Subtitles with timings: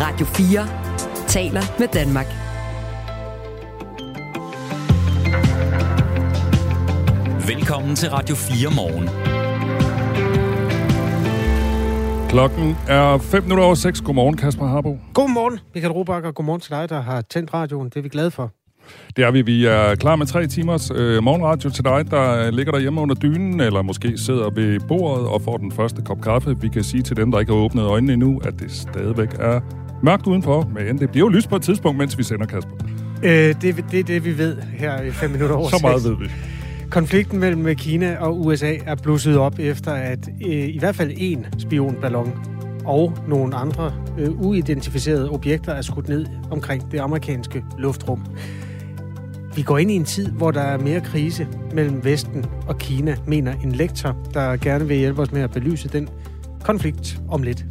[0.00, 0.66] Radio 4
[1.28, 2.26] taler med Danmark.
[7.48, 9.08] Velkommen til Radio 4 morgen.
[12.28, 14.00] Klokken er 5 minutter over 6.
[14.00, 14.98] Godmorgen, Kasper Harbo.
[15.14, 17.88] Godmorgen, Michael Robach, og godmorgen til dig, der har tændt radioen.
[17.88, 18.52] Det er vi glade for.
[19.16, 19.42] Det er vi.
[19.42, 23.60] Vi er klar med tre timers øh, morgenradio til dig, der ligger derhjemme under dynen,
[23.60, 26.60] eller måske sidder ved bordet og får den første kop kaffe.
[26.60, 29.60] Vi kan sige til dem, der ikke har åbnet øjnene endnu, at det stadigvæk er
[30.02, 32.72] mørkt udenfor, men det bliver jo lys på et tidspunkt, mens vi sender, Kasper.
[33.22, 36.16] Øh, det, det er det, vi ved her i 5 minutter over Så meget ved
[36.16, 36.30] vi.
[36.90, 41.60] Konflikten mellem Kina og USA er blusset op efter, at øh, i hvert fald én
[41.60, 42.32] spionballon
[42.84, 48.26] og nogle andre øh, uidentificerede objekter er skudt ned omkring det amerikanske luftrum.
[49.56, 53.16] Vi går ind i en tid, hvor der er mere krise mellem Vesten og Kina,
[53.26, 56.08] mener en lektor, der gerne vil hjælpe os med at belyse den
[56.64, 57.64] konflikt om lidt.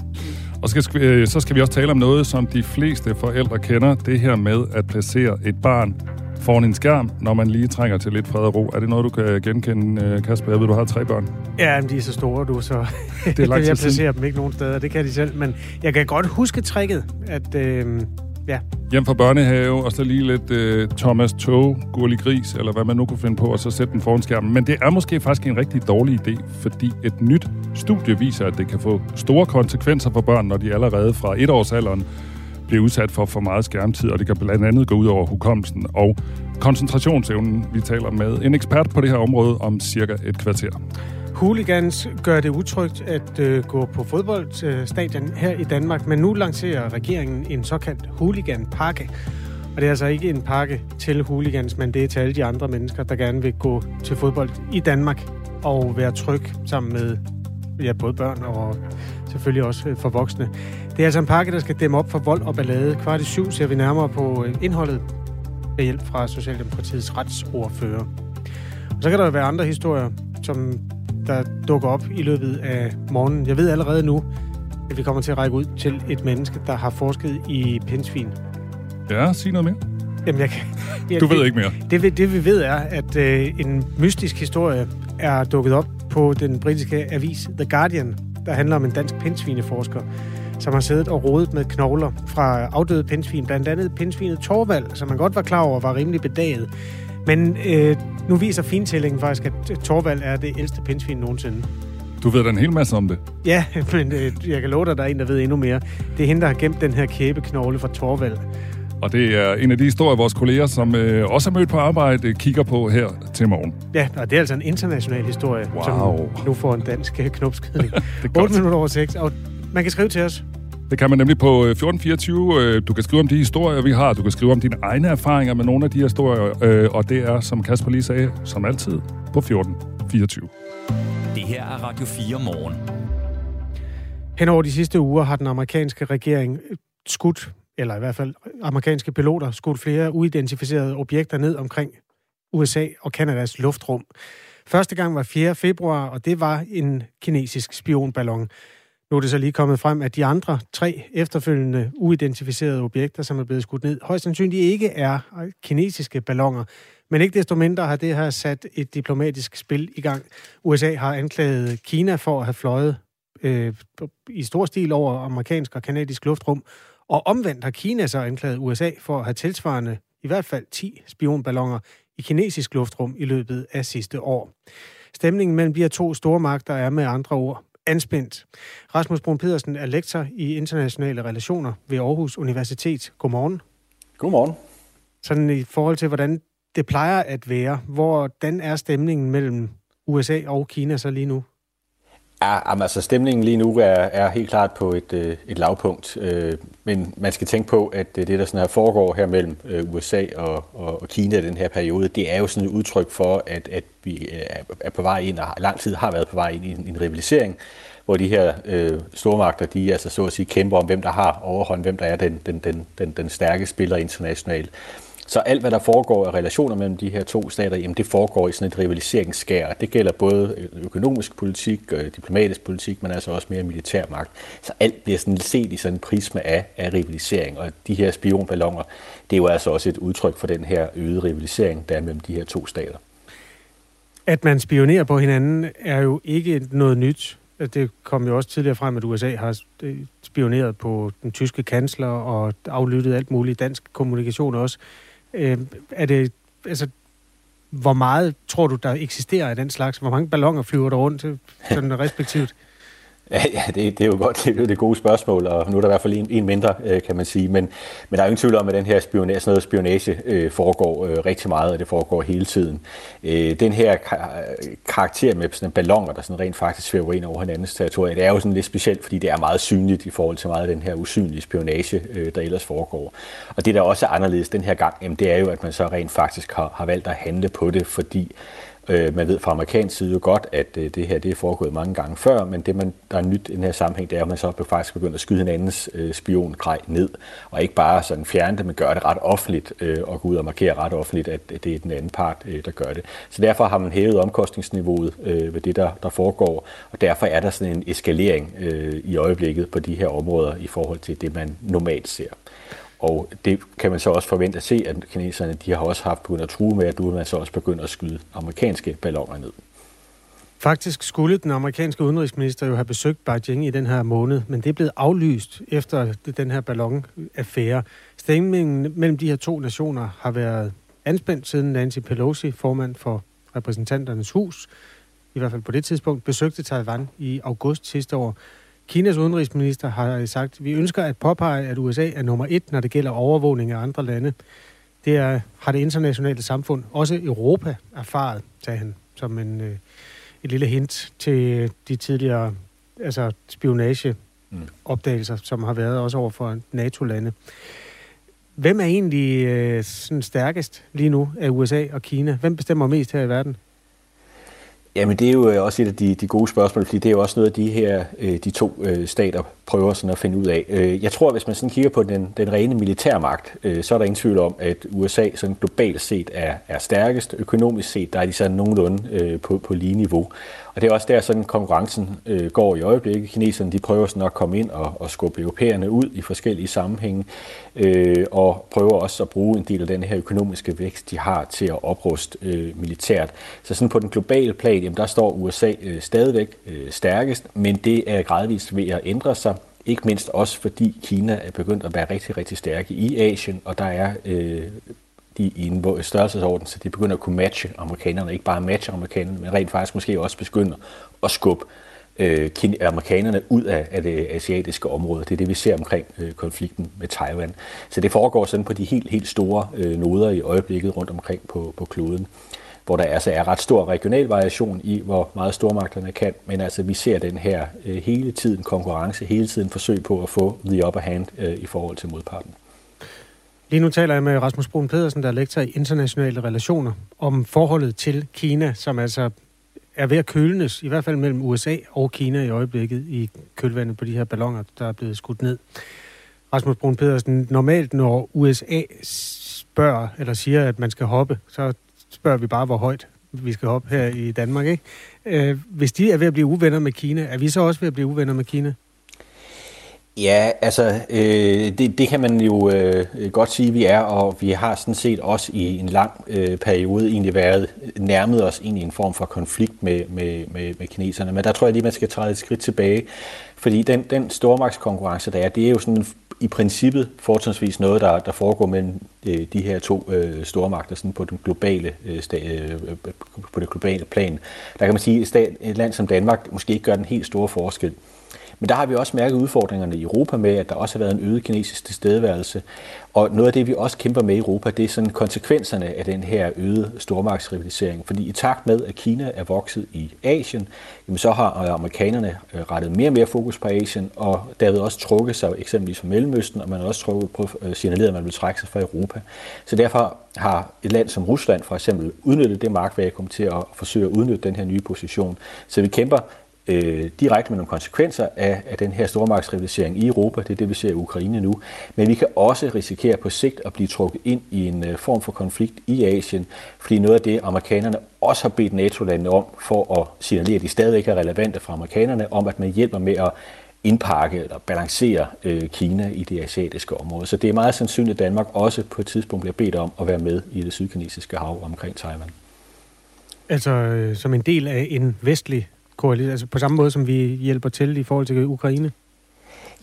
[0.66, 3.96] Og skal, øh, så skal vi også tale om noget, som de fleste forældre kender.
[3.96, 5.96] Det her med at placere et barn
[6.42, 8.70] foran en skærm, når man lige trænger til lidt fred og ro.
[8.74, 10.52] Er det noget, du kan genkende, øh, Kasper?
[10.52, 11.30] Jeg ved, du har tre børn.
[11.60, 12.86] Ja, men de er så store, du, så
[13.26, 14.80] det er jeg placerer dem ikke nogen steder.
[14.80, 18.02] Det kan de selv, men jeg kan godt huske tricket, at øh,
[18.48, 18.60] ja.
[18.92, 22.98] Hjem fra børnehave, og så lige lidt øh, Thomas Tog, Gurlig Gris, eller hvad man
[22.98, 24.54] nu kunne finde på, og så sætte den foran skærmen.
[24.54, 28.58] Men det er måske faktisk en rigtig dårlig idé, fordi et nyt studie viser, at
[28.58, 32.04] det kan få store konsekvenser for børn, når de allerede fra etårsalderen
[32.68, 35.86] bliver udsat for for meget skærmtid, og det kan blandt andet gå ud over hukommelsen
[35.94, 36.16] og
[36.60, 37.66] koncentrationsevnen.
[37.74, 40.82] Vi taler med en ekspert på det her område om cirka et kvarter.
[41.36, 46.34] Hooligans gør det utrygt at øh, gå på fodboldstadion øh, her i Danmark, men nu
[46.34, 49.10] lancerer regeringen en såkaldt hooliganpakke.
[49.76, 52.46] Og det er altså ikke en pakke til hooligans, men det er til alle de
[52.46, 55.30] andre mennesker, der gerne vil gå til fodbold i Danmark
[55.64, 57.18] og være tryg sammen med
[57.84, 58.76] ja, både børn og
[59.30, 60.50] selvfølgelig også øh, for voksne.
[60.92, 62.96] Det er altså en pakke, der skal dæmme op for vold og ballade.
[62.96, 65.02] Kvart i syv ser vi nærmere på øh, indholdet
[65.78, 68.06] med hjælp fra Socialdemokratiets retsordfører.
[68.90, 70.10] Og så kan der jo være andre historier,
[70.44, 70.80] som
[71.28, 73.48] der dukker op i løbet af morgenen.
[73.48, 74.24] Jeg ved allerede nu,
[74.90, 78.28] at vi kommer til at række ud til et menneske, der har forsket i pindsvin.
[79.10, 79.76] Ja, sig noget mere.
[80.28, 80.62] Jamen, jeg kan,
[81.12, 81.72] ja, du ved det, ikke mere.
[81.92, 84.88] Det, det vi ved er, at øh, en mystisk historie
[85.20, 90.02] er dukket op på den britiske avis The Guardian, der handler om en dansk pindsvineforsker,
[90.60, 95.08] som har siddet og rodet med knogler fra afdøde pindsvin, blandt andet pindsvinet Torvald, som
[95.08, 96.70] man godt var klar over var rimelig bedaget.
[97.28, 97.96] Men øh,
[98.30, 101.64] nu viser fintællingen faktisk, at Torvald er det ældste pindsvin nogensinde.
[102.24, 103.18] Du ved da en hel masse om det.
[103.46, 105.80] Ja, men øh, jeg kan love dig, at der er en, der ved endnu mere.
[106.18, 108.38] Det er hende, der har gemt den her kæbeknogle fra Torvald.
[109.02, 111.78] Og det er en af de historier, vores kolleger, som øh, også er mødt på
[111.78, 113.74] arbejde, kigger på her til morgen.
[113.94, 115.84] Ja, og det er altså en international historie, wow.
[115.84, 117.92] som nu får en dansk knopskydning.
[118.38, 119.32] 8 minutter over 6, og
[119.74, 120.44] man kan skrive til os.
[120.90, 122.80] Det kan man nemlig på 1424.
[122.80, 124.14] Du kan skrive om de historier, vi har.
[124.14, 126.42] Du kan skrive om dine egne erfaringer med nogle af de historier.
[126.90, 129.00] Og det er, som Kasper lige sagde, som altid
[129.34, 130.50] på 1424.
[131.36, 132.76] Det her er Radio 4 morgen.
[134.40, 136.60] Hen over de sidste uger har den amerikanske regering
[137.08, 141.92] skudt, eller i hvert fald amerikanske piloter, skudt flere uidentificerede objekter ned omkring
[142.54, 144.06] USA og Kanadas luftrum.
[144.68, 145.56] Første gang var 4.
[145.56, 148.50] februar, og det var en kinesisk spionballon.
[149.12, 153.40] Nu er det så lige kommet frem, at de andre tre efterfølgende uidentificerede objekter, som
[153.40, 155.20] er blevet skudt ned, højst sandsynligt ikke er
[155.64, 156.64] kinesiske ballonger.
[157.10, 160.26] Men ikke desto mindre har det her sat et diplomatisk spil i gang.
[160.64, 162.98] USA har anklaget Kina for at have fløjet
[163.44, 163.74] øh,
[164.30, 166.64] i stor stil over amerikansk og kanadisk luftrum,
[167.10, 171.02] og omvendt har Kina så anklaget USA for at have tilsvarende i hvert fald 10
[171.08, 171.80] spionballoner
[172.18, 174.54] i kinesisk luftrum i løbet af sidste år.
[175.16, 178.46] Stemningen mellem de her to store magter er med andre ord anspændt.
[178.96, 183.14] Rasmus Brun Pedersen er lektor i internationale relationer ved Aarhus Universitet.
[183.18, 183.62] Godmorgen.
[184.18, 184.54] Godmorgen.
[185.22, 186.42] Sådan i forhold til, hvordan
[186.76, 189.70] det plejer at være, hvordan er stemningen mellem
[190.08, 191.44] USA og Kina så lige nu?
[192.42, 196.54] Ja, altså stemningen lige nu er, er helt klart på et, øh, et lavpunkt, øh,
[196.84, 199.94] men man skal tænke på, at øh, det, der sådan her foregår her mellem øh,
[199.94, 203.12] USA og, og, og Kina i den her periode, det er jo sådan et udtryk
[203.12, 206.36] for, at, at vi øh, er på vej ind, og lang tid har været på
[206.36, 207.58] vej ind i en, en rivalisering,
[208.06, 211.40] hvor de her øh, stormagter, de altså så at sige kæmper om, hvem der har
[211.44, 214.70] overhånd, hvem der er den, den, den, den, den stærke spiller internationalt.
[215.28, 218.48] Så alt, hvad der foregår af relationer mellem de her to stater, jamen det foregår
[218.48, 219.74] i sådan et rivaliseringsskær.
[219.74, 224.32] Det gælder både øh, økonomisk politik, øh, diplomatisk politik, men altså også mere militærmagt.
[224.62, 227.60] Så alt bliver sådan set i sådan en prisme af, af rivalisering.
[227.60, 228.84] Og de her spionballoner,
[229.30, 232.20] det er jo altså også et udtryk for den her øgede rivalisering, der er mellem
[232.20, 232.98] de her to stater.
[234.28, 237.38] At man spionerer på hinanden er jo ikke noget nyt.
[237.74, 242.08] Det kom jo også tidligere frem, at USA har øh, spioneret på den tyske kansler
[242.08, 244.78] og aflyttet alt muligt dansk kommunikation også.
[245.36, 245.58] Øh,
[245.92, 246.32] er det,
[246.66, 246.88] altså,
[247.70, 249.98] hvor meget tror du, der eksisterer af den slags?
[249.98, 251.22] Hvor mange ballonger flyver der rundt
[251.70, 252.56] sådan respektivt?
[253.32, 255.82] Ja, ja det, det er jo godt, det er det gode spørgsmål, og nu er
[255.82, 257.48] der i hvert fald en, en mindre, øh, kan man sige.
[257.48, 257.70] Men,
[258.10, 260.52] men der er jo ingen tvivl om, at den her spionage, sådan noget spionage øh,
[260.52, 262.82] foregår øh, rigtig meget, og det foregår hele tiden.
[263.24, 263.98] Øh, den her
[264.88, 268.30] karakter med sådan ballonger, der sådan rent faktisk svæver ind over hinandens territorie, det er
[268.30, 270.82] jo sådan lidt specielt, fordi det er meget synligt i forhold til meget af den
[270.82, 273.14] her usynlige spionage, øh, der ellers foregår.
[273.56, 275.74] Og det, der også er anderledes den her gang, jamen, det er jo, at man
[275.74, 278.32] så rent faktisk har, har valgt at handle på det, fordi
[278.90, 281.74] Øh, man ved fra amerikansk side jo godt, at øh, det her det er foregået
[281.74, 284.22] mange gange før, men det, man, der er nyt i den her sammenhæng, det er,
[284.22, 287.10] at man så faktisk begynder at skyde hinandens øh, spiongrej ned,
[287.52, 290.36] og ikke bare sådan fjerne det, men gøre det ret offentligt, øh, og gå ud
[290.36, 293.06] og markere ret offentligt, at det er den anden part, øh, der gør det.
[293.30, 297.40] Så derfor har man hævet omkostningsniveauet øh, ved det, der, der foregår, og derfor er
[297.40, 301.36] der sådan en eskalering øh, i øjeblikket på de her områder i forhold til det,
[301.36, 302.30] man normalt ser.
[303.06, 306.24] Og det kan man så også forvente at se, at kineserne de har også haft
[306.24, 309.38] begyndt at true med, at nu vil man så også begyndt at skyde amerikanske balloner
[309.38, 309.52] ned.
[310.58, 314.70] Faktisk skulle den amerikanske udenrigsminister jo have besøgt Beijing i den her måned, men det
[314.70, 317.84] er blevet aflyst efter den her ballonaffære.
[318.18, 320.74] Stemningen mellem de her to nationer har været
[321.06, 323.24] anspændt siden Nancy Pelosi, formand for
[323.56, 324.68] repræsentanternes hus,
[325.36, 328.38] i hvert fald på det tidspunkt, besøgte Taiwan i august sidste år.
[328.88, 332.92] Kinas udenrigsminister har sagt, vi ønsker at påpege, at USA er nummer et, når det
[332.92, 334.34] gælder overvågning af andre lande.
[335.06, 339.76] Det er, har det internationale samfund, også Europa, erfaret, sagde han, som en, øh,
[340.44, 342.56] et lille hint til de tidligere
[343.00, 347.32] altså spionageopdagelser, som har været også over for NATO-lande.
[348.56, 352.38] Hvem er egentlig øh, sådan stærkest lige nu af USA og Kina?
[352.42, 353.58] Hvem bestemmer mest her i verden?
[354.96, 357.12] Jamen det er jo øh, også et af de, de gode spørgsmål, fordi det er
[357.12, 360.38] jo også noget, af de her øh, de to øh, stater prøver sådan at finde
[360.38, 360.66] ud af.
[361.02, 364.16] Jeg tror, hvis man sådan kigger på den, den rene militærmagt, så er der ingen
[364.16, 367.36] tvivl om, at USA sådan globalt set er, er stærkest.
[367.38, 370.30] Økonomisk set, der er de sådan nogenlunde på, på lige niveau.
[370.76, 373.30] Og det er også der, sådan konkurrencen øh, går i øjeblikket.
[373.30, 377.26] Kineserne de prøver sådan at komme ind og, og skubbe europæerne ud i forskellige sammenhænge,
[377.76, 381.46] øh, og prøver også at bruge en del af den her økonomiske vækst, de har
[381.46, 383.32] til at opruste øh, militært.
[383.64, 387.76] Så sådan på den globale plan, jamen, der står USA øh, stadigvæk øh, stærkest, men
[387.76, 389.56] det er gradvist ved at ændre sig.
[389.86, 393.78] Ikke mindst også fordi Kina er begyndt at være rigtig, rigtig stærke i Asien, og
[393.78, 394.64] der er øh,
[395.38, 398.34] de i en størrelsesorden, så de begynder at kunne matche amerikanerne.
[398.34, 400.76] Ikke bare matche amerikanerne, men rent faktisk måske også begynder
[401.24, 401.66] at skubbe
[402.20, 402.50] øh,
[402.82, 405.26] amerikanerne ud af, af det asiatiske område.
[405.26, 407.56] Det er det, vi ser omkring øh, konflikten med Taiwan.
[407.90, 411.42] Så det foregår sådan på de helt, helt store øh, noder i øjeblikket rundt omkring
[411.48, 412.28] på, på kloden
[412.86, 416.84] hvor der altså er ret stor regional variation i, hvor meget stormagterne kan, men altså
[416.84, 420.88] vi ser den her øh, hele tiden konkurrence, hele tiden forsøg på at få the
[420.88, 422.54] upper hand øh, i forhold til modparten.
[423.70, 427.46] Lige nu taler jeg med Rasmus Brun Pedersen, der er lektor i internationale relationer, om
[427.46, 429.30] forholdet til Kina, som altså
[429.96, 433.98] er ved at kølnes, i hvert fald mellem USA og Kina i øjeblikket, i kølvandet
[433.98, 435.58] på de her ballonger, der er blevet skudt ned.
[436.54, 441.74] Rasmus Brun Pedersen, normalt når USA spørger, eller siger, at man skal hoppe, så
[442.10, 444.84] spørger vi bare, hvor højt vi skal hoppe her i Danmark, ikke?
[445.26, 447.88] Øh, hvis de er ved at blive uvenner med Kina, er vi så også ved
[447.88, 448.74] at blive uvenner med Kina?
[450.18, 454.52] Ja, altså øh, det, det kan man jo øh, godt sige, vi er, og vi
[454.52, 458.86] har sådan set også i en lang øh, periode egentlig været nærmet os egentlig i
[458.86, 461.32] en form for konflikt med, med, med, med kineserne.
[461.32, 463.06] Men der tror jeg lige, man skal træde et skridt tilbage,
[463.56, 466.06] fordi den, den stormagtskonkurrence, der er, det er jo sådan
[466.40, 471.14] i princippet fortrinsvis noget, der, der foregår mellem øh, de her to øh, stormagter sådan
[471.14, 472.80] på den globale øh, sta, øh,
[473.54, 474.40] på det globale plan.
[474.80, 477.48] Der kan man sige, at et land som Danmark måske ikke gør den helt store
[477.48, 477.94] forskel.
[478.60, 481.14] Men der har vi også mærket udfordringerne i Europa med, at der også har været
[481.14, 482.64] en øget kinesisk tilstedeværelse.
[483.14, 486.06] Og noget af det, vi også kæmper med i Europa, det er sådan konsekvenserne af
[486.06, 488.04] den her øgede stormagtsrivalisering.
[488.06, 490.68] Fordi i takt med, at Kina er vokset i Asien,
[491.08, 494.80] jamen så har øh, amerikanerne øh, rettet mere og mere fokus på Asien, og derved
[494.80, 498.14] også trukket sig eksempelvis fra Mellemøsten, og man har også trukket på, øh, signaleret, at
[498.14, 499.22] man vil trække sig fra Europa.
[499.66, 504.06] Så derfor har et land som Rusland for eksempel udnyttet det magtvakuum til at forsøge
[504.06, 505.38] at udnytte den her nye position.
[505.68, 506.18] Så vi kæmper
[506.68, 510.42] øh, direkte med nogle konsekvenser af, af den her stormagtsrivalisering i Europa.
[510.42, 511.62] Det er det, vi ser i Ukraine nu.
[511.96, 515.22] Men vi kan også risikere på sigt at blive trukket ind i en øh, form
[515.22, 516.46] for konflikt i Asien,
[516.80, 520.68] fordi noget af det, amerikanerne også har bedt NATO-landene om, for at signalere, at de
[520.68, 523.32] stadigvæk er relevante for amerikanerne, om at man hjælper med at
[523.84, 527.26] indpakke eller balancere øh, Kina i det asiatiske område.
[527.26, 530.08] Så det er meget sandsynligt, at Danmark også på et tidspunkt bliver bedt om at
[530.08, 532.30] være med i det sydkinesiske hav omkring Taiwan.
[533.50, 537.14] Altså øh, som en del af en vestlig koalition, altså på samme måde, som vi
[537.42, 538.92] hjælper til i forhold til Ukraine?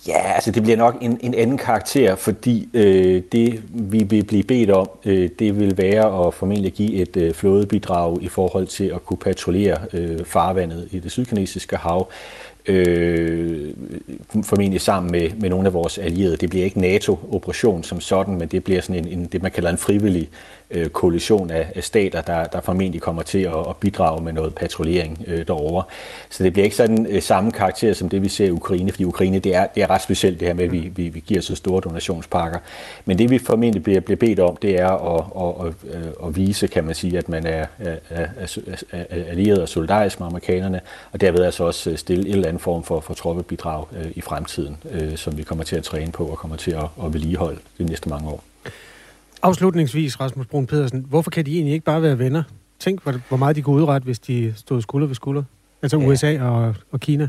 [0.09, 4.43] Ja, altså det bliver nok en, en anden karakter, fordi øh, det, vi vil blive
[4.43, 8.85] bedt om, øh, det vil være at formentlig give et øh, flådebidrag i forhold til
[8.85, 12.09] at kunne patruljere øh, farvandet i det sydkinesiske hav
[12.67, 13.75] øh,
[14.45, 16.37] formentlig sammen med, med nogle af vores allierede.
[16.37, 19.71] Det bliver ikke NATO-operation som sådan, men det bliver sådan en, en det, man kalder
[19.71, 20.29] en frivillig
[20.73, 24.55] øh, koalition af, af stater, der, der formentlig kommer til at, at bidrage med noget
[24.55, 25.85] patruljering øh, derovre.
[26.31, 29.05] Så det bliver ikke sådan øh, samme karakter som det, vi ser i Ukraine, fordi
[29.05, 31.41] Ukraine det er, det er ret specielt det her med, at vi, vi, vi giver
[31.41, 32.59] så store donationspakker.
[33.05, 36.67] Men det vi formentlig bliver, bliver bedt om, det er at, at, at, at vise,
[36.67, 38.27] kan man sige, at man er, er, er,
[38.93, 40.81] er allieret og solidarisk med amerikanerne,
[41.13, 44.77] og derved altså også stille et eller andet form for, for troppebidrag øh, i fremtiden,
[44.91, 47.85] øh, som vi kommer til at træne på og kommer til at, at vedligeholde de
[47.85, 48.52] næste mange år.
[49.43, 52.43] Afslutningsvis, Rasmus Brun Pedersen, hvorfor kan de egentlig ikke bare være venner?
[52.79, 55.43] Tænk, hvor meget de kunne udrette, hvis de stod skulder ved skulder.
[55.83, 56.07] Altså ja.
[56.07, 57.29] USA og, og Kina.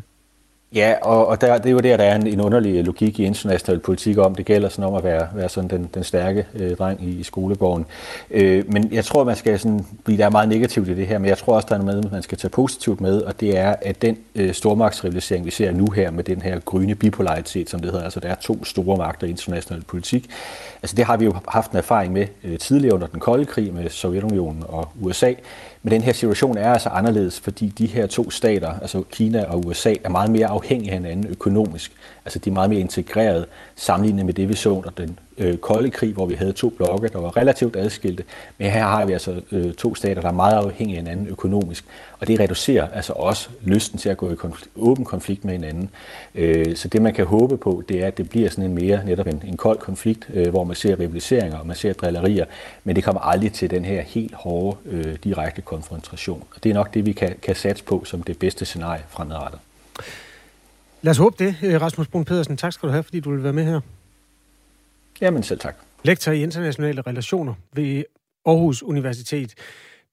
[0.76, 3.20] Ja, og, og der, det er jo der, der er en, en underlig øh, logik
[3.20, 6.46] i international politik om, det gælder sådan om at være, være sådan den, den stærke
[6.54, 7.86] øh, dreng i, i skolegården.
[8.32, 11.18] Øh, men jeg tror, man skal sådan, fordi der er meget negativt i det her,
[11.18, 13.76] men jeg tror også, der er noget man skal tage positivt med, og det er,
[13.82, 17.92] at den øh, stormagtsrivalisering, vi ser nu her med den her grønne bipolaritet, som det
[17.92, 20.30] hedder, altså der er to store magter i international politik,
[20.84, 23.74] altså det har vi jo haft en erfaring med øh, tidligere under den kolde krig
[23.74, 25.34] med Sovjetunionen og USA,
[25.84, 29.66] men den her situation er altså anderledes, fordi de her to stater, altså Kina og
[29.66, 31.92] USA, er meget mere afhængige af hinanden økonomisk.
[32.26, 35.90] Altså de er meget mere integreret sammenlignet med det, vi så under den øh, kolde
[35.90, 38.24] krig, hvor vi havde to blokke, der var relativt adskilte.
[38.58, 41.86] Men her har vi altså øh, to stater, der er meget afhængige af hinanden økonomisk.
[42.20, 45.90] Og det reducerer altså også lysten til at gå i konflikt, åben konflikt med hinanden.
[46.36, 49.06] Øh, så det man kan håbe på, det er, at det bliver sådan en mere
[49.06, 52.46] netop en, en kold konflikt, øh, hvor man ser rivaliseringer og man ser drillerier.
[52.84, 56.44] Men det kommer aldrig til den her helt hårde, øh, direkte konfrontation.
[56.56, 59.60] Og det er nok det, vi kan, kan satse på som det bedste scenarie fremadrettet.
[61.04, 61.56] Lad os håbe det.
[61.64, 63.80] Øh, Rasmus Brun Pedersen, tak skal du have, fordi du vil være med her.
[65.22, 65.76] Jamen selv tak.
[66.04, 68.04] Lektor i internationale relationer ved
[68.46, 69.54] Aarhus Universitet.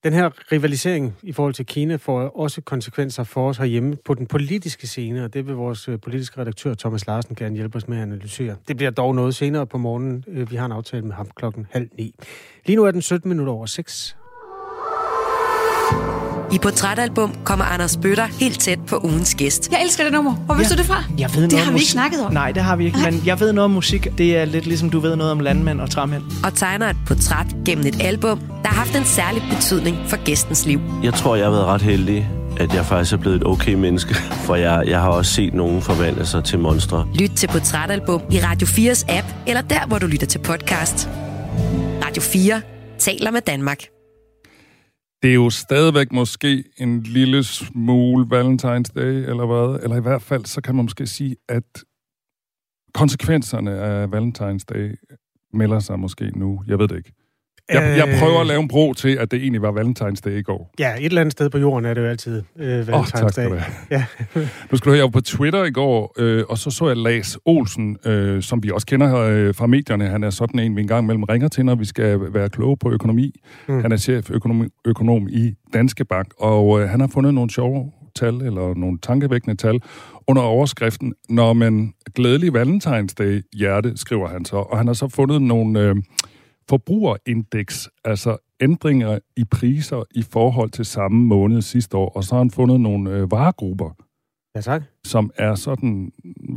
[0.03, 4.27] Den her rivalisering i forhold til Kina får også konsekvenser for os herhjemme på den
[4.27, 7.97] politiske scene, og det vil vores øh, politiske redaktør Thomas Larsen gerne hjælpe os med
[7.97, 8.55] at analysere.
[8.67, 10.23] Det bliver dog noget senere på morgenen.
[10.27, 12.15] Øh, vi har en aftale med ham klokken halv ni.
[12.65, 14.17] Lige nu er den 17 minutter over 6.
[16.53, 19.71] I Portrætalbum kommer Anders Bøtter helt tæt på ugens gæst.
[19.71, 20.33] Jeg elsker det nummer.
[20.33, 20.63] Hvor ja.
[20.63, 21.03] du det fra?
[21.17, 22.33] Jeg ved det noget har vi ikke snakket om.
[22.33, 24.07] Nej, det har vi ikke, men jeg ved noget om musik.
[24.17, 26.23] Det er lidt ligesom du ved noget om landmænd og træmænd.
[26.43, 30.65] Og tegner et portræt gennem et album, der har haft en særlig betydning for gæstens
[30.65, 30.81] liv.
[31.03, 32.29] Jeg tror, jeg har været ret heldig
[32.59, 34.15] at jeg faktisk er blevet et okay menneske,
[34.45, 37.07] for jeg, jeg har også set nogen forvandle sig til monstre.
[37.15, 41.09] Lyt til Portrætalbum i Radio 4's app, eller der, hvor du lytter til podcast.
[42.05, 42.61] Radio 4
[42.99, 43.90] taler med Danmark.
[45.21, 49.83] Det er jo stadigvæk måske en lille smule Valentine's Day, eller hvad?
[49.83, 51.83] Eller i hvert fald, så kan man måske sige, at
[52.93, 54.95] konsekvenserne af Valentine's Day
[55.53, 56.63] melder sig måske nu.
[56.67, 57.20] Jeg ved det ikke.
[57.69, 60.41] Jeg, jeg prøver at lave en bro til, at det egentlig var Valentine's Day i
[60.41, 60.73] går.
[60.79, 63.51] Ja, et eller andet sted på jorden er det jo altid øh, Valentine's oh, tak.
[63.91, 64.05] Ja.
[64.71, 66.97] nu skal du høre, jeg var på Twitter i går, øh, og så så jeg
[66.97, 70.07] Lars Olsen, øh, som vi også kender øh, fra medierne.
[70.07, 72.91] Han er sådan en, vi engang mellem ringer til, når vi skal være kloge på
[72.91, 73.31] økonomi.
[73.67, 73.81] Mm.
[73.81, 77.91] Han er chef økonom, økonom i Danske Bank, og øh, han har fundet nogle sjove
[78.15, 79.79] tal, eller nogle tankevækkende tal,
[80.27, 84.55] under overskriften, når man glædelig Valentine's Day hjerte, skriver han så.
[84.55, 85.79] Og han har så fundet nogle...
[85.79, 85.95] Øh,
[86.71, 92.39] forbrugerindeks, altså ændringer i priser i forhold til samme måned sidste år, og så har
[92.39, 93.91] han fundet nogle øh, varegrupper,
[94.55, 94.83] ja, tak.
[95.05, 96.11] som er sådan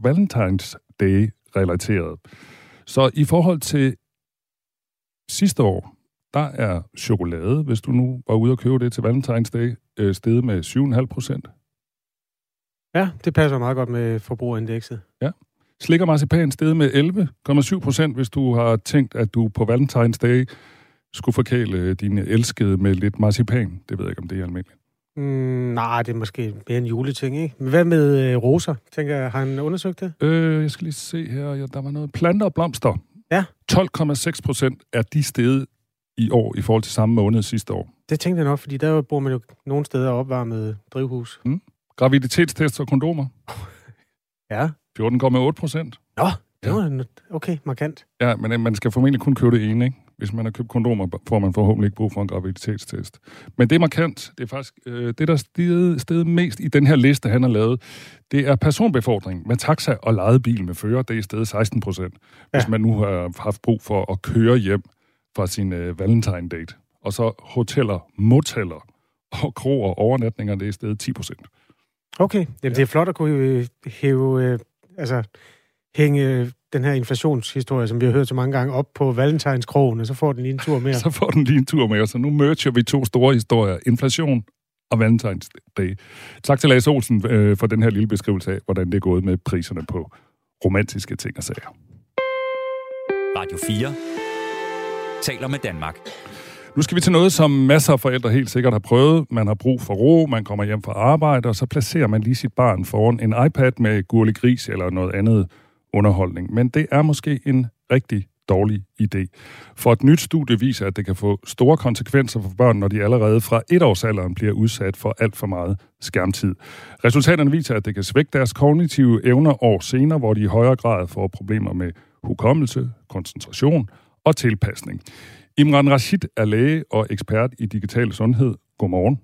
[0.07, 0.69] Valentine's
[1.01, 2.19] Day-relateret.
[2.87, 3.97] Så i forhold til
[5.31, 5.97] sidste år,
[6.35, 10.15] der er chokolade, hvis du nu var ude og købe det til Valentine's Day, øh,
[10.15, 11.47] steget med 7,5 procent.
[12.95, 15.01] Ja, det passer meget godt med forbrugerindekset.
[15.23, 15.31] Ja.
[15.83, 20.19] Slik og marcipan steget med 11,7 procent, hvis du har tænkt, at du på Valentine's
[20.23, 20.49] Day
[21.15, 23.81] skulle forkæle dine elskede med lidt marcipan.
[23.89, 24.79] Det ved jeg ikke, om det er almindeligt.
[25.17, 25.23] Mm,
[25.75, 27.55] nej, det er måske mere en juleting, ikke?
[27.59, 29.31] Men hvad med øh, roser, tænker jeg?
[29.31, 30.13] Har han undersøgt det?
[30.21, 31.55] Øh, jeg skal lige se her.
[31.55, 32.99] Ja, der var noget planter og blomster.
[33.31, 33.45] Ja.
[33.73, 35.67] 12,6 procent er de steget
[36.17, 37.91] i år i forhold til samme måned sidste år.
[38.09, 41.41] Det tænkte jeg nok, fordi der bor man jo nogle steder opvarmet drivhus.
[41.45, 41.61] Mm.
[41.97, 43.27] Graviditetstest og kondomer.
[44.51, 44.69] ja.
[45.01, 46.01] 14,8 procent.
[46.17, 46.27] Nå,
[46.65, 47.03] det var ja.
[47.31, 48.07] okay, markant.
[48.21, 49.97] Ja, men øh, man skal formentlig kun købe det ene, ikke?
[50.19, 53.19] Hvis man har købt kondomer, får man forhåbentlig ikke brug for en graviditetstest.
[53.59, 54.33] Men det er markant.
[54.39, 57.51] Det er faktisk øh, det, der er stedet mest i den her liste, han har
[57.51, 57.83] lavet.
[58.31, 61.03] Det er personbefordring med taxa og lejet bil med fører.
[61.03, 62.15] Det er stedet 16 procent.
[62.15, 62.59] Ja.
[62.59, 64.83] Hvis man nu har haft brug for at køre hjem
[65.37, 66.75] fra sin øh, valentine-date.
[67.05, 68.87] Og så hoteller, moteller
[69.43, 71.47] og kroer overnatninger, det er stedet 10 procent.
[72.19, 72.69] Okay, Jamen, ja.
[72.69, 74.59] det er flot at kunne øh, hæve, øh,
[74.99, 75.23] altså,
[75.97, 80.07] hænge den her inflationshistorie, som vi har hørt så mange gange, op på Valentinskrogen, og
[80.07, 80.95] så får den lige en tur mere.
[81.07, 83.79] så får den lige en tur mere, så nu merger vi to store historier.
[83.87, 84.45] Inflation
[84.91, 85.99] og Valentines Day.
[86.43, 89.25] Tak til Lars Olsen øh, for den her lille beskrivelse af, hvordan det er gået
[89.25, 90.11] med priserne på
[90.65, 91.77] romantiske ting og sager.
[93.37, 93.95] Radio 4
[95.23, 95.97] taler med Danmark.
[96.77, 99.27] Nu skal vi til noget, som masser af forældre helt sikkert har prøvet.
[99.31, 102.35] Man har brug for ro, man kommer hjem fra arbejde, og så placerer man lige
[102.35, 105.51] sit barn foran en iPad med gurlig gris eller noget andet
[105.93, 106.55] underholdning.
[106.55, 109.25] Men det er måske en rigtig dårlig idé.
[109.77, 113.03] For et nyt studie viser, at det kan få store konsekvenser for børn, når de
[113.03, 116.55] allerede fra etårsalderen bliver udsat for alt for meget skærmtid.
[117.05, 120.77] Resultaterne viser, at det kan svække deres kognitive evner år senere, hvor de i højere
[120.77, 121.91] grad får problemer med
[122.23, 123.89] hukommelse, koncentration
[124.25, 125.01] og tilpasning.
[125.59, 128.55] Imran Rashid er læge og ekspert i digital sundhed.
[128.79, 129.17] Godmorgen.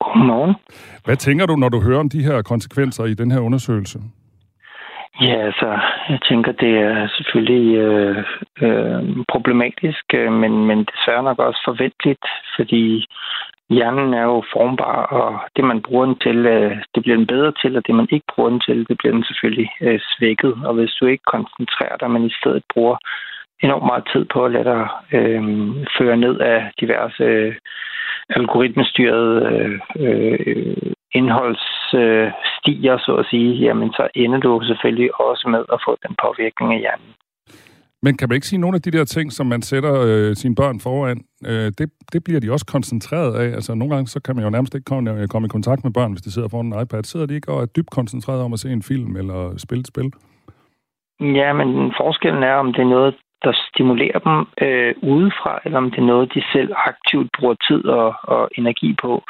[0.00, 0.54] Godmorgen.
[1.04, 3.98] Hvad tænker du, når du hører om de her konsekvenser i den her undersøgelse?
[5.20, 5.78] Ja, altså,
[6.08, 8.24] jeg tænker, det er selvfølgelig øh,
[8.62, 9.02] øh,
[9.32, 12.26] problematisk, øh, men, men desværre nok også forventeligt,
[12.56, 13.06] fordi
[13.70, 17.52] hjernen er jo formbar, og det, man bruger den til, øh, det bliver den bedre
[17.62, 20.54] til, og det, man ikke bruger den til, det bliver den selvfølgelig øh, svækket.
[20.66, 22.96] Og hvis du ikke koncentrerer dig, men i stedet bruger
[23.62, 25.42] enormt meget tid på at lade dig øh,
[25.98, 27.54] føre ned af diverse øh,
[28.28, 29.72] algoritmestyrede øh,
[30.06, 36.16] øh, indholdsstiger, så at sige, jamen så ender du selvfølgelig også med at få den
[36.24, 37.12] påvirkning af hjernen.
[38.02, 40.34] Men kan man ikke sige, at nogle af de der ting, som man sætter øh,
[40.34, 43.48] sine børn foran, øh, det, det bliver de også koncentreret af?
[43.58, 46.12] Altså nogle gange, så kan man jo nærmest ikke komme, komme i kontakt med børn,
[46.12, 47.02] hvis de sidder foran en iPad.
[47.02, 49.86] Sidder de ikke og er dybt koncentreret om at se en film eller spille et
[49.86, 50.12] spil?
[51.20, 55.90] Ja, men forskellen er, om det er noget, der stimulerer dem øh, udefra, eller om
[55.90, 59.22] det er noget, de selv aktivt bruger tid og, og energi på.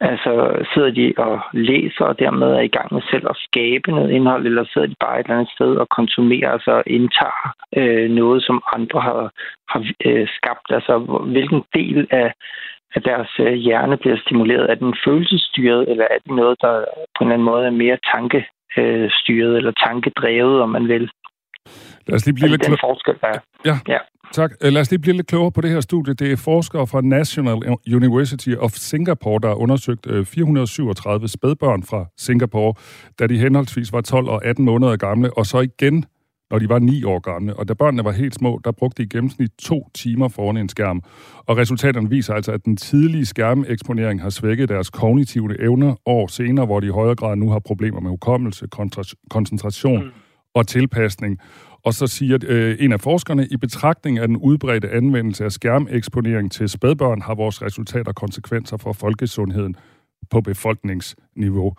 [0.00, 4.10] Altså sidder de og læser og dermed er i gang med selv at skabe noget
[4.10, 8.42] indhold, eller sidder de bare et eller andet sted og konsumerer, altså indtager øh, noget,
[8.42, 9.30] som andre har,
[9.68, 10.68] har øh, skabt.
[10.70, 10.98] Altså
[11.32, 12.32] hvilken del af,
[12.94, 14.70] af deres øh, hjerne bliver stimuleret?
[14.70, 17.98] Er den følelsesstyret, eller er det noget, der på en eller anden måde er mere
[18.12, 21.10] tankestyret øh, eller tankedrevet, om man vil?
[22.06, 22.78] Lad os lige blive lidt klogere.
[22.80, 23.38] forskel, der er.
[23.64, 23.98] Ja, ja,
[24.32, 24.50] tak.
[24.62, 26.14] Øh, lad os lige blive lidt klogere på det her studie.
[26.14, 27.56] Det er forskere fra National
[27.94, 32.74] University of Singapore, der har undersøgt 437 øh, spædbørn fra Singapore,
[33.18, 36.04] da de henholdsvis var 12 og 18 måneder gamle, og så igen,
[36.50, 37.56] når de var 9 år gamle.
[37.56, 40.68] Og da børnene var helt små, der brugte de i gennemsnit to timer foran en
[40.68, 41.02] skærm.
[41.46, 46.66] Og resultaterne viser altså, at den tidlige skærmeksponering har svækket deres kognitive evner år senere,
[46.66, 48.66] hvor de i højere grad nu har problemer med hukommelse,
[49.30, 50.10] koncentration mm.
[50.54, 51.38] og tilpasning.
[51.84, 56.52] Og så siger øh, en af forskerne, i betragtning af den udbredte anvendelse af skærmeksponering
[56.52, 59.76] til spædbørn, har vores resultater konsekvenser for folkesundheden
[60.30, 61.74] på befolkningsniveau.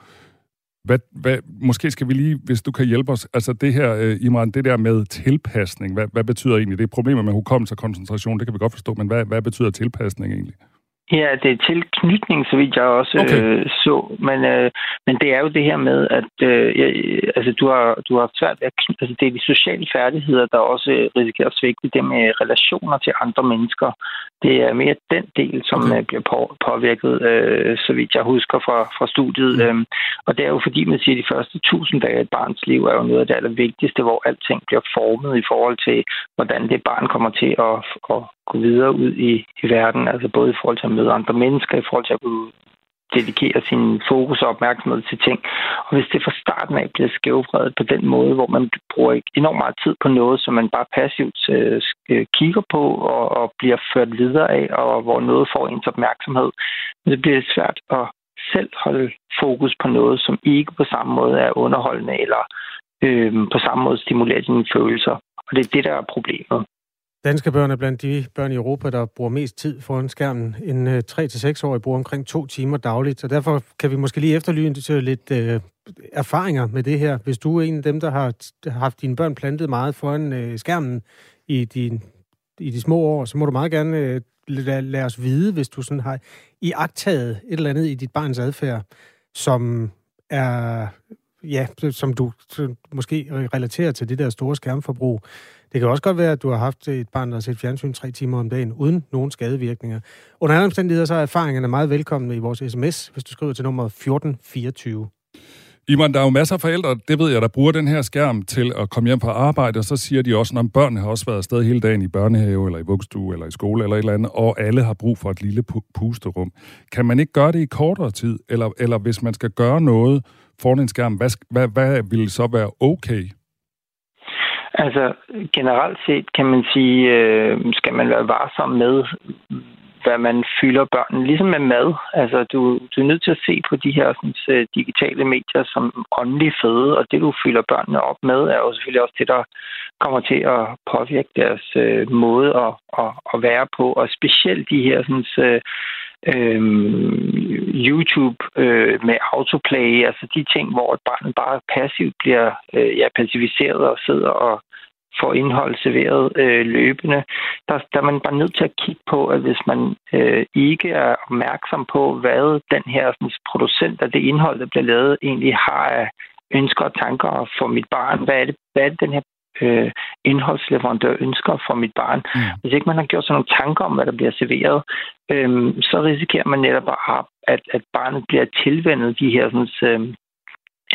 [0.83, 4.17] Hvad, hvad, måske skal vi lige, hvis du kan hjælpe os, altså det her, øh,
[4.21, 6.89] Imran, det der med tilpasning, hvad, hvad betyder egentlig det?
[6.89, 10.33] Problemer med hukommelse og koncentration, det kan vi godt forstå, men hvad, hvad betyder tilpasning
[10.33, 10.55] egentlig?
[11.11, 13.43] Ja, det er tilknytning, så vidt jeg også okay.
[13.43, 14.15] øh, så.
[14.19, 14.71] Men, øh,
[15.07, 16.89] men det er jo det her med, at øh, jeg,
[17.35, 18.73] altså, du, har, du har svært at...
[19.01, 23.13] Altså, det er de sociale færdigheder, der også risikerer at svække det med relationer til
[23.21, 23.91] andre mennesker.
[24.43, 25.97] Det er mere den del, som okay.
[25.97, 29.55] Øh, bliver på, påvirket, øh, så vidt jeg husker fra, fra studiet.
[29.55, 29.61] Mm.
[29.65, 29.85] Øhm,
[30.27, 32.61] og det er jo fordi, man siger, at de første tusind dage af et barns
[32.67, 36.03] liv er jo noget af det allervigtigste, hvor alting bliver formet i forhold til,
[36.35, 37.75] hvordan det barn kommer til at,
[38.15, 39.31] at gå videre ud i,
[39.63, 40.08] i verden.
[40.08, 42.51] Altså både i forhold til at møde andre mennesker, i forhold til at kunne
[43.13, 45.39] dedikere sin fokus og opmærksomhed til ting.
[45.88, 49.58] Og hvis det fra starten af bliver skævvredet på den måde, hvor man bruger enormt
[49.58, 52.84] meget tid på noget, som man bare passivt øh, øh, kigger på
[53.15, 56.49] og, og bliver ført videre af, og hvor noget får ens opmærksomhed,
[57.08, 58.05] så bliver det svært at
[58.53, 62.43] selv holde fokus på noget, som ikke på samme måde er underholdende eller
[63.03, 65.15] øh, på samme måde stimulerer dine følelser.
[65.47, 66.65] Og det er det, der er problemet.
[67.25, 70.55] Danske børn er blandt de børn i Europa, der bruger mest tid foran skærmen.
[70.63, 75.01] En øh, 3-6-årig bruger omkring to timer dagligt, så derfor kan vi måske lige efterlyse
[75.01, 75.59] lidt øh,
[76.13, 77.17] erfaringer med det her.
[77.17, 78.33] Hvis du er en af dem, der har
[78.69, 81.01] haft dine børn plantet meget foran øh, skærmen
[81.47, 82.03] i, din,
[82.59, 85.69] i de små år, så må du meget gerne øh, lade, lade os vide, hvis
[85.69, 86.19] du sådan har
[86.61, 88.85] iagtaget et eller andet i dit barns adfærd,
[89.35, 89.91] som
[90.29, 90.88] er
[91.49, 92.31] ja, som du
[92.93, 95.21] måske relaterer til det der store skærmforbrug.
[95.73, 97.93] Det kan også godt være, at du har haft et barn, der har set fjernsyn
[97.93, 99.99] tre timer om dagen, uden nogen skadevirkninger.
[100.39, 103.63] Under andre omstændigheder, så er erfaringerne meget velkomne i vores sms, hvis du skriver til
[103.63, 105.10] nummer 1424.
[105.88, 108.41] Iman, der er jo masser af forældre, det ved jeg, der bruger den her skærm
[108.41, 111.25] til at komme hjem fra arbejde, og så siger de også, når børnene har også
[111.25, 114.13] været afsted hele dagen i børnehave, eller i vugstue, eller i skole, eller et eller
[114.13, 116.51] andet, og alle har brug for et lille pusterum.
[116.91, 120.25] Kan man ikke gøre det i kortere tid, eller, eller hvis man skal gøre noget
[120.61, 123.23] foran en skærm, hvad, hvad, hvad vil så være okay?
[124.73, 125.13] Altså,
[125.53, 129.03] generelt set kan man sige, øh, skal man være varsom med,
[130.05, 131.27] hvad man fylder børnene.
[131.27, 131.87] Ligesom med mad.
[132.13, 132.59] Altså, du,
[132.91, 136.51] du er nødt til at se på de her sådan, øh, digitale medier som åndelig
[136.61, 139.43] føde, og det, du fylder børnene op med, er jo selvfølgelig også det, der
[140.03, 140.61] kommer til at
[140.93, 143.85] påvirke deres øh, måde at, at, at være på.
[143.93, 145.61] Og specielt de her sådan, øh,
[146.33, 146.61] øh,
[147.89, 153.07] YouTube øh, med autoplay, altså de ting, hvor et barn bare passivt bliver øh, ja,
[153.15, 154.61] passiviseret og sidder og
[155.19, 157.23] får indhold serveret øh, løbende.
[157.67, 160.89] Der, der er man bare nødt til at kigge på, at hvis man øh, ikke
[160.89, 165.55] er opmærksom på, hvad den her sådan, producent af det indhold, der bliver lavet, egentlig
[165.55, 166.09] har af
[166.53, 168.23] ønsker og tanker for mit barn.
[168.25, 169.21] Hvad er det, hvad er det den her
[169.61, 169.91] øh,
[170.23, 172.21] indholdsleverandør ønsker for mit barn.
[172.35, 172.41] Mm.
[172.61, 174.83] Hvis ikke man har gjort sig nogle tanker om, hvad der bliver serveret,
[175.31, 176.89] øh, så risikerer man netop,
[177.47, 180.13] at, at barnet bliver tilvendet de her sådan, øh,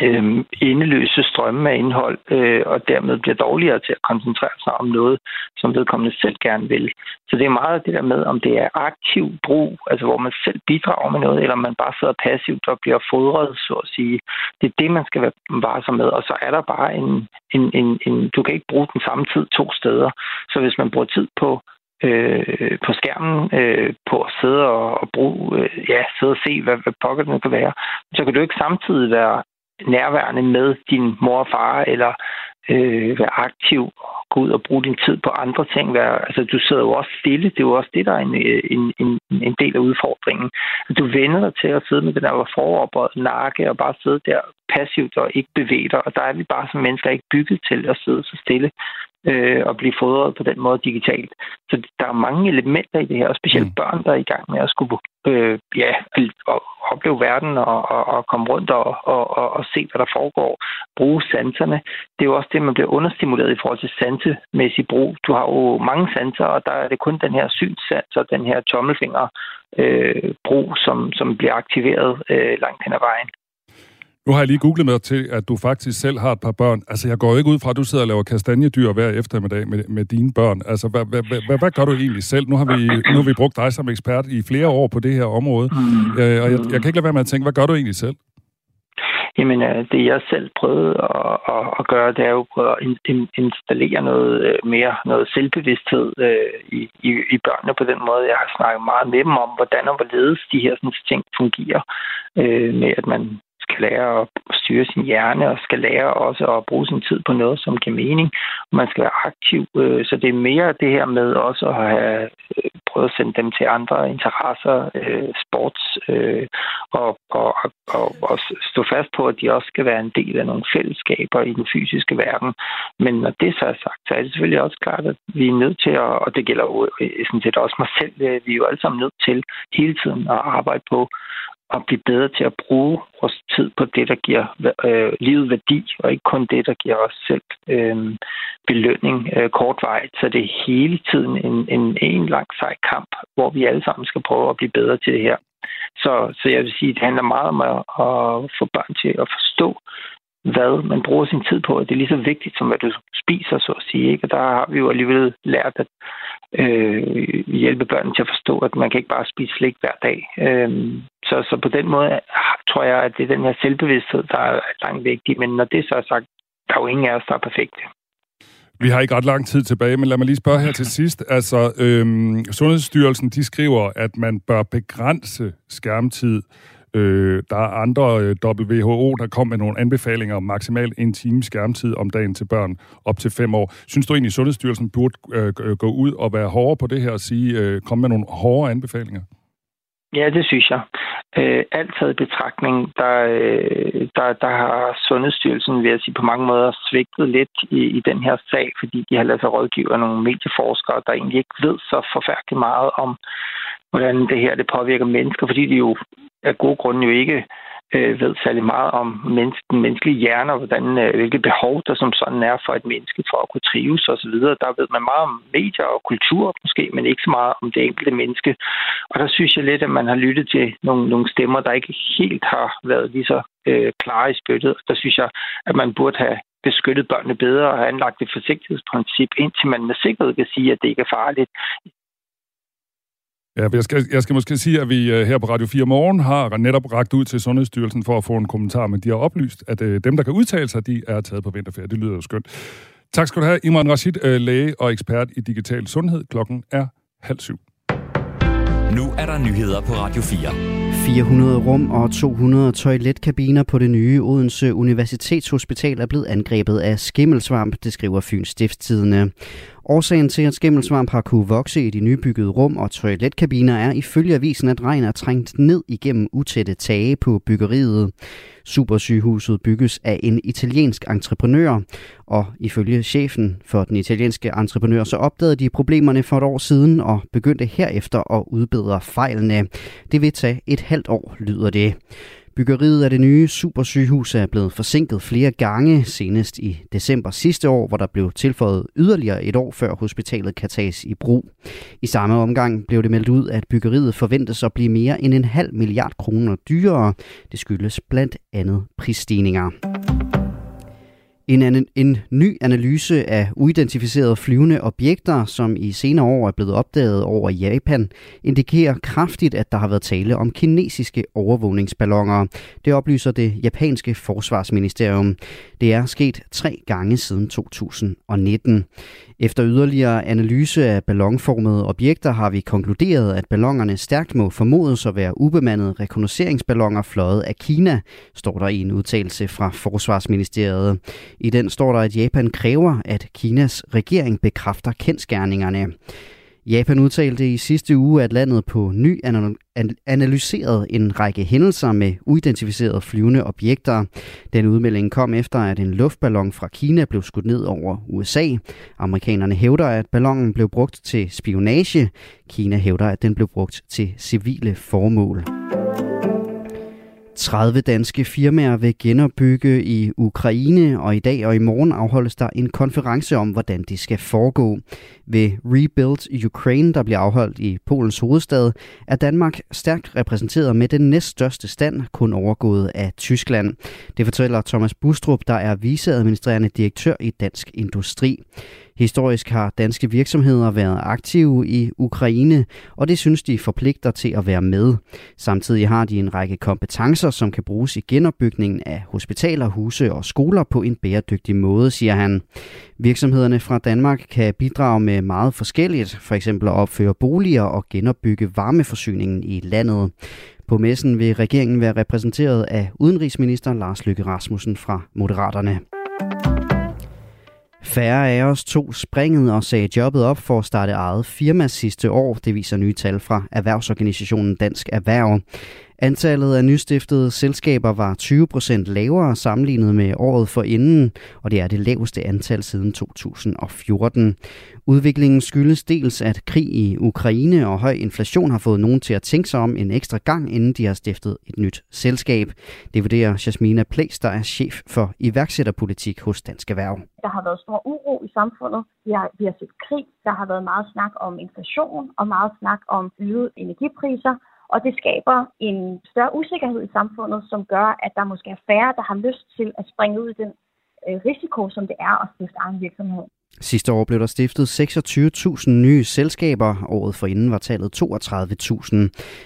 [0.01, 0.23] øh,
[0.61, 5.19] endeløse strømme af indhold, øh, og dermed bliver dårligere til at koncentrere sig om noget,
[5.57, 6.91] som vedkommende selv gerne vil.
[7.29, 10.33] Så det er meget det der med, om det er aktiv brug, altså hvor man
[10.45, 13.89] selv bidrager med noget, eller om man bare sidder passivt og bliver fodret, så at
[13.95, 14.19] sige.
[14.61, 17.71] Det er det, man skal være varsom med, og så er der bare en, en,
[17.73, 18.29] en, en...
[18.35, 20.09] Du kan ikke bruge den samme tid to steder.
[20.49, 21.61] Så hvis man bruger tid på
[22.03, 26.61] øh, på skærmen øh, på at sidde og, og bruge, øh, ja, sidde og se,
[26.61, 27.73] hvad, hvad pokker kan være,
[28.15, 29.43] så kan du ikke samtidig være
[29.87, 32.13] nærværende med din mor og far, eller
[32.69, 35.93] øh, være aktiv og gå ud og bruge din tid på andre ting.
[35.93, 37.49] Være, altså, du sidder jo også stille.
[37.49, 38.35] Det er jo også det, der er en,
[38.75, 40.49] en, en, en del af udfordringen.
[40.97, 44.39] Du vender dig til at sidde med den der foroverbøjet nakke og bare sidde der
[44.75, 46.07] passivt og ikke bevæge dig.
[46.07, 48.71] Og der er vi bare som mennesker ikke bygget til at sidde så stille
[49.29, 51.31] øh, og blive fodret på den måde digitalt.
[51.69, 53.77] Så der er mange elementer i det her, og specielt mm.
[53.79, 54.89] børn, der er i gang med at skulle
[55.27, 55.93] øh, ja,
[56.91, 60.51] opleve verden og, og, og komme rundt og, og, og, og se, hvad der foregår.
[60.95, 61.81] Bruge sanserne.
[62.15, 65.15] Det er jo også det, man bliver understimuleret i forhold til sansemæssig brug.
[65.25, 68.45] Du har jo mange sanser, og der er det kun den her synssans og den
[68.45, 69.27] her tommelfinger
[69.77, 73.29] øh, brug, som, som bliver aktiveret øh, langt hen ad vejen.
[74.25, 76.81] Nu har jeg lige googlet med til, at du faktisk selv har et par børn.
[76.87, 79.83] Altså, jeg går ikke ud fra, at du sidder og laver kastanjedyr hver eftermiddag med,
[79.87, 80.61] med dine børn.
[80.71, 82.45] Altså, hvad, hvad, hvad, hvad gør du egentlig selv?
[82.49, 82.79] Nu har, vi,
[83.11, 85.69] nu har vi brugt dig som ekspert i flere år på det her område.
[85.71, 86.21] Mm.
[86.21, 87.95] Øh, og jeg, jeg kan ikke lade være med at tænke, hvad gør du egentlig
[87.95, 88.15] selv?
[89.37, 92.77] Jamen, øh, det jeg selv prøvede at, at, at gøre, det er jo at
[93.43, 98.29] installere noget øh, mere, noget selvbevidsthed øh, i, i, i børnene på den måde.
[98.31, 101.81] Jeg har snakket meget med dem om, hvordan og hvorledes de her sådan, ting fungerer,
[102.41, 103.21] øh, med at man
[103.71, 107.33] skal lære at styre sin hjerne, og skal lære også at bruge sin tid på
[107.33, 108.31] noget, som giver mening.
[108.71, 112.23] Man skal være aktiv, øh, så det er mere det her med også at have
[112.23, 116.47] øh, prøvet at sende dem til andre interesser, øh, sports, øh,
[116.91, 117.49] og, og,
[117.97, 118.39] og, og
[118.71, 121.67] stå fast på, at de også skal være en del af nogle fællesskaber i den
[121.73, 122.53] fysiske verden.
[122.99, 125.61] Men når det så er sagt, så er det selvfølgelig også klart, at vi er
[125.63, 128.51] nødt til at, og det gælder jo øh, sådan set også mig selv, øh, vi
[128.51, 131.09] er jo alle sammen nødt til hele tiden at arbejde på
[131.73, 134.45] at blive bedre til at bruge vores tid på det, der giver
[134.85, 138.17] øh, livet værdi, og ikke kun det, der giver os selv øh,
[138.67, 140.13] belønning øh, kortvarigt.
[140.19, 144.05] Så det er hele tiden en, en, en lang sej kamp, hvor vi alle sammen
[144.05, 145.37] skal prøve at blive bedre til det her.
[145.97, 149.13] Så, så jeg vil sige, at det handler meget om at, at få børn til
[149.23, 149.67] at forstå,
[150.43, 152.91] hvad man bruger sin tid på, det er lige så vigtigt som, hvad du
[153.23, 154.11] spiser, så at sige.
[154.11, 154.25] Ikke?
[154.25, 155.87] Og der har vi jo alligevel lært at
[156.61, 160.17] øh, hjælpe børnene til at forstå, at man kan ikke bare spise slik hver dag.
[160.45, 160.69] Øh,
[161.29, 162.09] så, så på den måde
[162.41, 165.39] ah, tror jeg, at det er den her selvbevidsthed, der er langt vigtig.
[165.39, 166.25] Men når det så er sagt,
[166.67, 167.81] der er jo ingen af os, der er perfekte.
[168.83, 171.23] Vi har ikke ret lang tid tilbage, men lad mig lige spørge her til sidst.
[171.29, 176.41] Altså, øhm, Sundhedsstyrelsen de skriver, at man bør begrænse skærmtid
[176.95, 181.43] Øh, der er andre øh, WHO, der kom med nogle anbefalinger om maksimalt en time
[181.43, 183.73] skærmtid om dagen til børn op til fem år.
[183.87, 187.11] Synes du egentlig, Sundhedsstyrelsen burde øh, øh gå ud og være hårdere på det her
[187.11, 189.21] og sige, øh, komme med nogle hårdere anbefalinger?
[190.15, 190.81] Ja, det synes jeg.
[191.37, 196.25] Øh, alt taget i betragtning, der, øh, der, der har Sundhedsstyrelsen, vil jeg sige, på
[196.31, 199.93] mange måder svigtet lidt i, i den her sag, fordi de har lavet sig rådgive
[199.93, 203.09] af nogle medieforskere, der egentlig ikke ved så forfærdeligt meget om,
[203.91, 205.95] hvordan det her det påvirker mennesker, fordi de jo
[206.43, 207.45] af gode grunde jo ikke
[207.95, 211.95] øh, ved særlig meget om menneske, den menneskelige hjerne, og hvordan, øh, hvilke behov der
[211.95, 214.35] som sådan er for et menneske for at kunne trives osv.
[214.63, 217.83] Der ved man meget om medier og kultur måske, men ikke så meget om det
[217.83, 218.55] enkelte menneske.
[219.11, 221.95] Og der synes jeg lidt, at man har lyttet til nogle, nogle stemmer, der ikke
[222.17, 224.75] helt har været lige så øh, klare i spyttet.
[224.87, 225.29] Der synes jeg,
[225.65, 229.95] at man burde have beskyttet børnene bedre og have anlagt et forsigtighedsprincip, indtil man med
[230.01, 231.51] sikkerhed kan sige, at det ikke er farligt.
[233.57, 236.19] Ja, jeg skal, jeg skal måske sige, at vi øh, her på Radio 4 Morgen
[236.19, 239.63] har netop ragt ud til Sundhedsstyrelsen for at få en kommentar, men de har oplyst,
[239.67, 241.87] at øh, dem, der kan udtale sig, de er taget på vinterferie.
[241.87, 242.47] Det lyder jo skønt.
[243.13, 246.23] Tak skal du have, Imran Rashid, øh, læge og ekspert i digital sundhed.
[246.29, 246.87] Klokken er
[247.21, 247.59] halv syv.
[248.95, 250.81] Nu er der nyheder på Radio 4.
[251.05, 257.75] 400 rum og 200 toiletkabiner på det nye Odense Universitetshospital er blevet angrebet af skimmelsvamp,
[257.83, 259.31] det skriver Fyns Stiftstidende.
[259.85, 264.35] Årsagen til, at skimmelsvamp har kunne vokse i de nybyggede rum og toiletkabiner er ifølge
[264.35, 268.11] avisen, at regn er trængt ned igennem utætte tage på byggeriet.
[268.65, 271.79] Supersygehuset bygges af en italiensk entreprenør,
[272.27, 276.99] og ifølge chefen for den italienske entreprenør, så opdagede de problemerne for et år siden
[276.99, 279.67] og begyndte herefter at udbedre fejlene.
[280.11, 281.93] Det vil tage et halvt år, lyder det.
[282.55, 287.87] Byggeriet af det nye supersygehus er blevet forsinket flere gange, senest i december sidste år,
[287.87, 291.49] hvor der blev tilføjet yderligere et år før hospitalet kan tages i brug.
[292.01, 295.45] I samme omgang blev det meldt ud, at byggeriet forventes at blive mere end en
[295.45, 297.13] halv milliard kroner dyrere.
[297.51, 300.30] Det skyldes blandt andet prisstigninger.
[301.51, 307.23] En, en ny analyse af uidentificerede flyvende objekter, som i senere år er blevet opdaget
[307.23, 308.09] over Japan,
[308.43, 312.45] indikerer kraftigt, at der har været tale om kinesiske overvågningsballoner.
[312.85, 315.35] Det oplyser det japanske forsvarsministerium.
[315.81, 318.85] Det er sket tre gange siden 2019.
[319.43, 325.15] Efter yderligere analyse af ballonformede objekter har vi konkluderet, at ballongerne stærkt må formodes at
[325.15, 328.01] være ubemandede rekognosceringsballoner fløjet af Kina,
[328.35, 330.99] står der i en udtalelse fra Forsvarsministeriet.
[331.43, 335.87] I den står der, at Japan kræver, at Kinas regering bekræfter kendskærningerne.
[336.65, 339.19] Japan udtalte i sidste uge, at landet på ny
[340.05, 344.05] analyserede en række hændelser med uidentificerede flyvende objekter.
[344.53, 348.47] Den udmelding kom efter, at en luftballon fra Kina blev skudt ned over USA.
[348.99, 352.09] Amerikanerne hævder, at ballonen blev brugt til spionage.
[352.49, 355.43] Kina hævder, at den blev brugt til civile formål.
[357.35, 362.49] 30 danske firmaer vil genopbygge i Ukraine, og i dag og i morgen afholdes der
[362.55, 364.79] en konference om, hvordan det skal foregå.
[365.27, 368.71] Ved Rebuild Ukraine, der bliver afholdt i Polens hovedstad,
[369.07, 373.73] er Danmark stærkt repræsenteret med den næststørste stand, kun overgået af Tyskland.
[374.17, 378.39] Det fortæller Thomas Bustrup, der er viceadministrerende direktør i Dansk Industri.
[379.01, 384.47] Historisk har danske virksomheder været aktive i Ukraine, og det synes de forpligter til at
[384.47, 384.95] være med.
[385.37, 390.25] Samtidig har de en række kompetencer, som kan bruges i genopbygningen af hospitaler, huse og
[390.25, 392.41] skoler på en bæredygtig måde, siger han.
[392.99, 398.49] Virksomhederne fra Danmark kan bidrage med meget forskelligt, for eksempel at opføre boliger og genopbygge
[398.55, 400.11] varmeforsyningen i landet.
[400.67, 405.79] På messen vil regeringen være repræsenteret af udenrigsminister Lars Løkke Rasmussen fra Moderaterne.
[407.83, 412.11] Færre af os tog springet og sagde jobbet op for at starte eget firma sidste
[412.11, 412.33] år.
[412.33, 415.39] Det viser nye tal fra erhvervsorganisationen Dansk Erhverv.
[416.03, 421.11] Antallet af nystiftede selskaber var 20 procent lavere sammenlignet med året forinden,
[421.43, 424.35] og det er det laveste antal siden 2014.
[424.87, 429.21] Udviklingen skyldes dels, at krig i Ukraine og høj inflation har fået nogen til at
[429.21, 432.47] tænke sig om en ekstra gang, inden de har stiftet et nyt selskab.
[432.93, 436.99] Det vurderer Jasmina Plæs, der er chef for iværksætterpolitik hos Dansk Erhverv.
[437.21, 438.83] Der har været stor uro i samfundet.
[439.05, 440.05] Vi har, vi har set krig.
[440.23, 444.35] Der har været meget snak om inflation og meget snak om øgede energipriser.
[444.73, 445.77] Og det skaber en
[446.11, 449.71] større usikkerhed i samfundet, som gør, at der måske er færre, der har lyst til
[449.79, 450.51] at springe ud i den
[451.07, 453.25] øh, risiko, som det er at stifte egen virksomhed.
[453.61, 456.75] Sidste år blev der stiftet 26.000 nye selskaber.
[456.89, 458.95] Året forinden var tallet 32.000.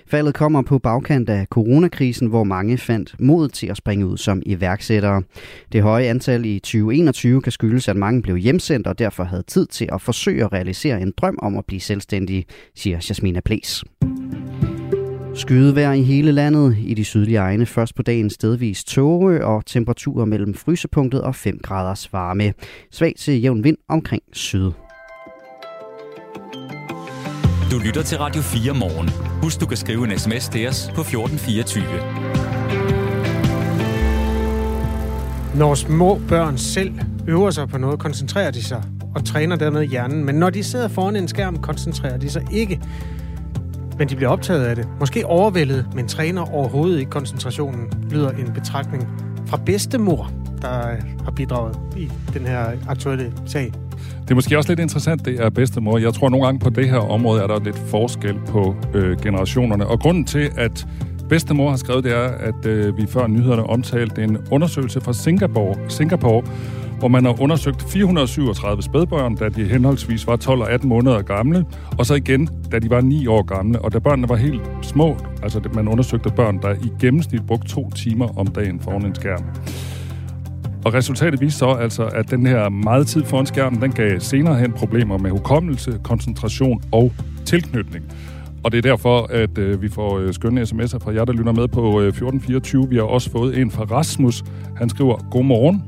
[0.08, 4.42] Faldet kommer på bagkant af coronakrisen, hvor mange fandt mod til at springe ud som
[4.46, 5.24] iværksættere.
[5.72, 9.66] Det høje antal i 2021 kan skyldes, at mange blev hjemsendt og derfor havde tid
[9.66, 13.84] til at forsøge at realisere en drøm om at blive selvstændig, siger Jasmina Ples.
[15.36, 16.78] Skydevejr i hele landet.
[16.80, 21.60] I de sydlige egne først på dagen stedvis tåge og temperaturer mellem frysepunktet og 5
[21.64, 22.54] graders varme.
[22.92, 24.72] Svag til jævn vind omkring syd.
[27.72, 29.10] Du lytter til Radio 4 morgen.
[29.44, 31.84] Husk, du kan skrive en sms til os på 1424.
[35.56, 36.94] Når små børn selv
[37.28, 38.84] øver sig på noget, koncentrerer de sig
[39.16, 40.26] og træner dermed hjernen.
[40.26, 42.82] Men når de sidder foran en skærm, koncentrerer de sig ikke
[43.98, 44.88] men de bliver optaget af det.
[45.00, 49.08] Måske overvældet, men træner overhovedet ikke koncentrationen, lyder en betragtning
[49.46, 50.32] fra bedstemor,
[50.62, 53.72] der øh, har bidraget i den her aktuelle sag.
[54.22, 55.98] Det er måske også lidt interessant, det er bedstemor.
[55.98, 59.88] Jeg tror nogle gange på det her område er der lidt forskel på øh, generationerne.
[59.88, 60.88] Og grunden til, at
[61.30, 65.76] bedstemor har skrevet, det er, at øh, vi før nyhederne omtalte en undersøgelse fra Singapore,
[65.90, 66.44] Singapore
[67.00, 71.66] hvor man har undersøgt 437 spædbørn, da de henholdsvis var 12 og 18 måneder gamle,
[71.98, 73.82] og så igen, da de var 9 år gamle.
[73.82, 77.92] Og da børnene var helt små, altså man undersøgte børn, der i gennemsnit brugte to
[77.92, 79.44] timer om dagen foran en skærm.
[80.86, 84.56] Og resultatet viste så altså, at den her meget tid foran skærmen, den gav senere
[84.56, 87.12] hen problemer med hukommelse, koncentration og
[87.46, 88.06] tilknytning.
[88.64, 91.52] Og det er derfor, at øh, vi får øh, skønne sms'er fra jer, der lytter
[91.52, 92.90] med på øh, 1424.
[92.90, 94.44] Vi har også fået en fra Rasmus.
[94.78, 95.84] Han skriver, Godmorgen.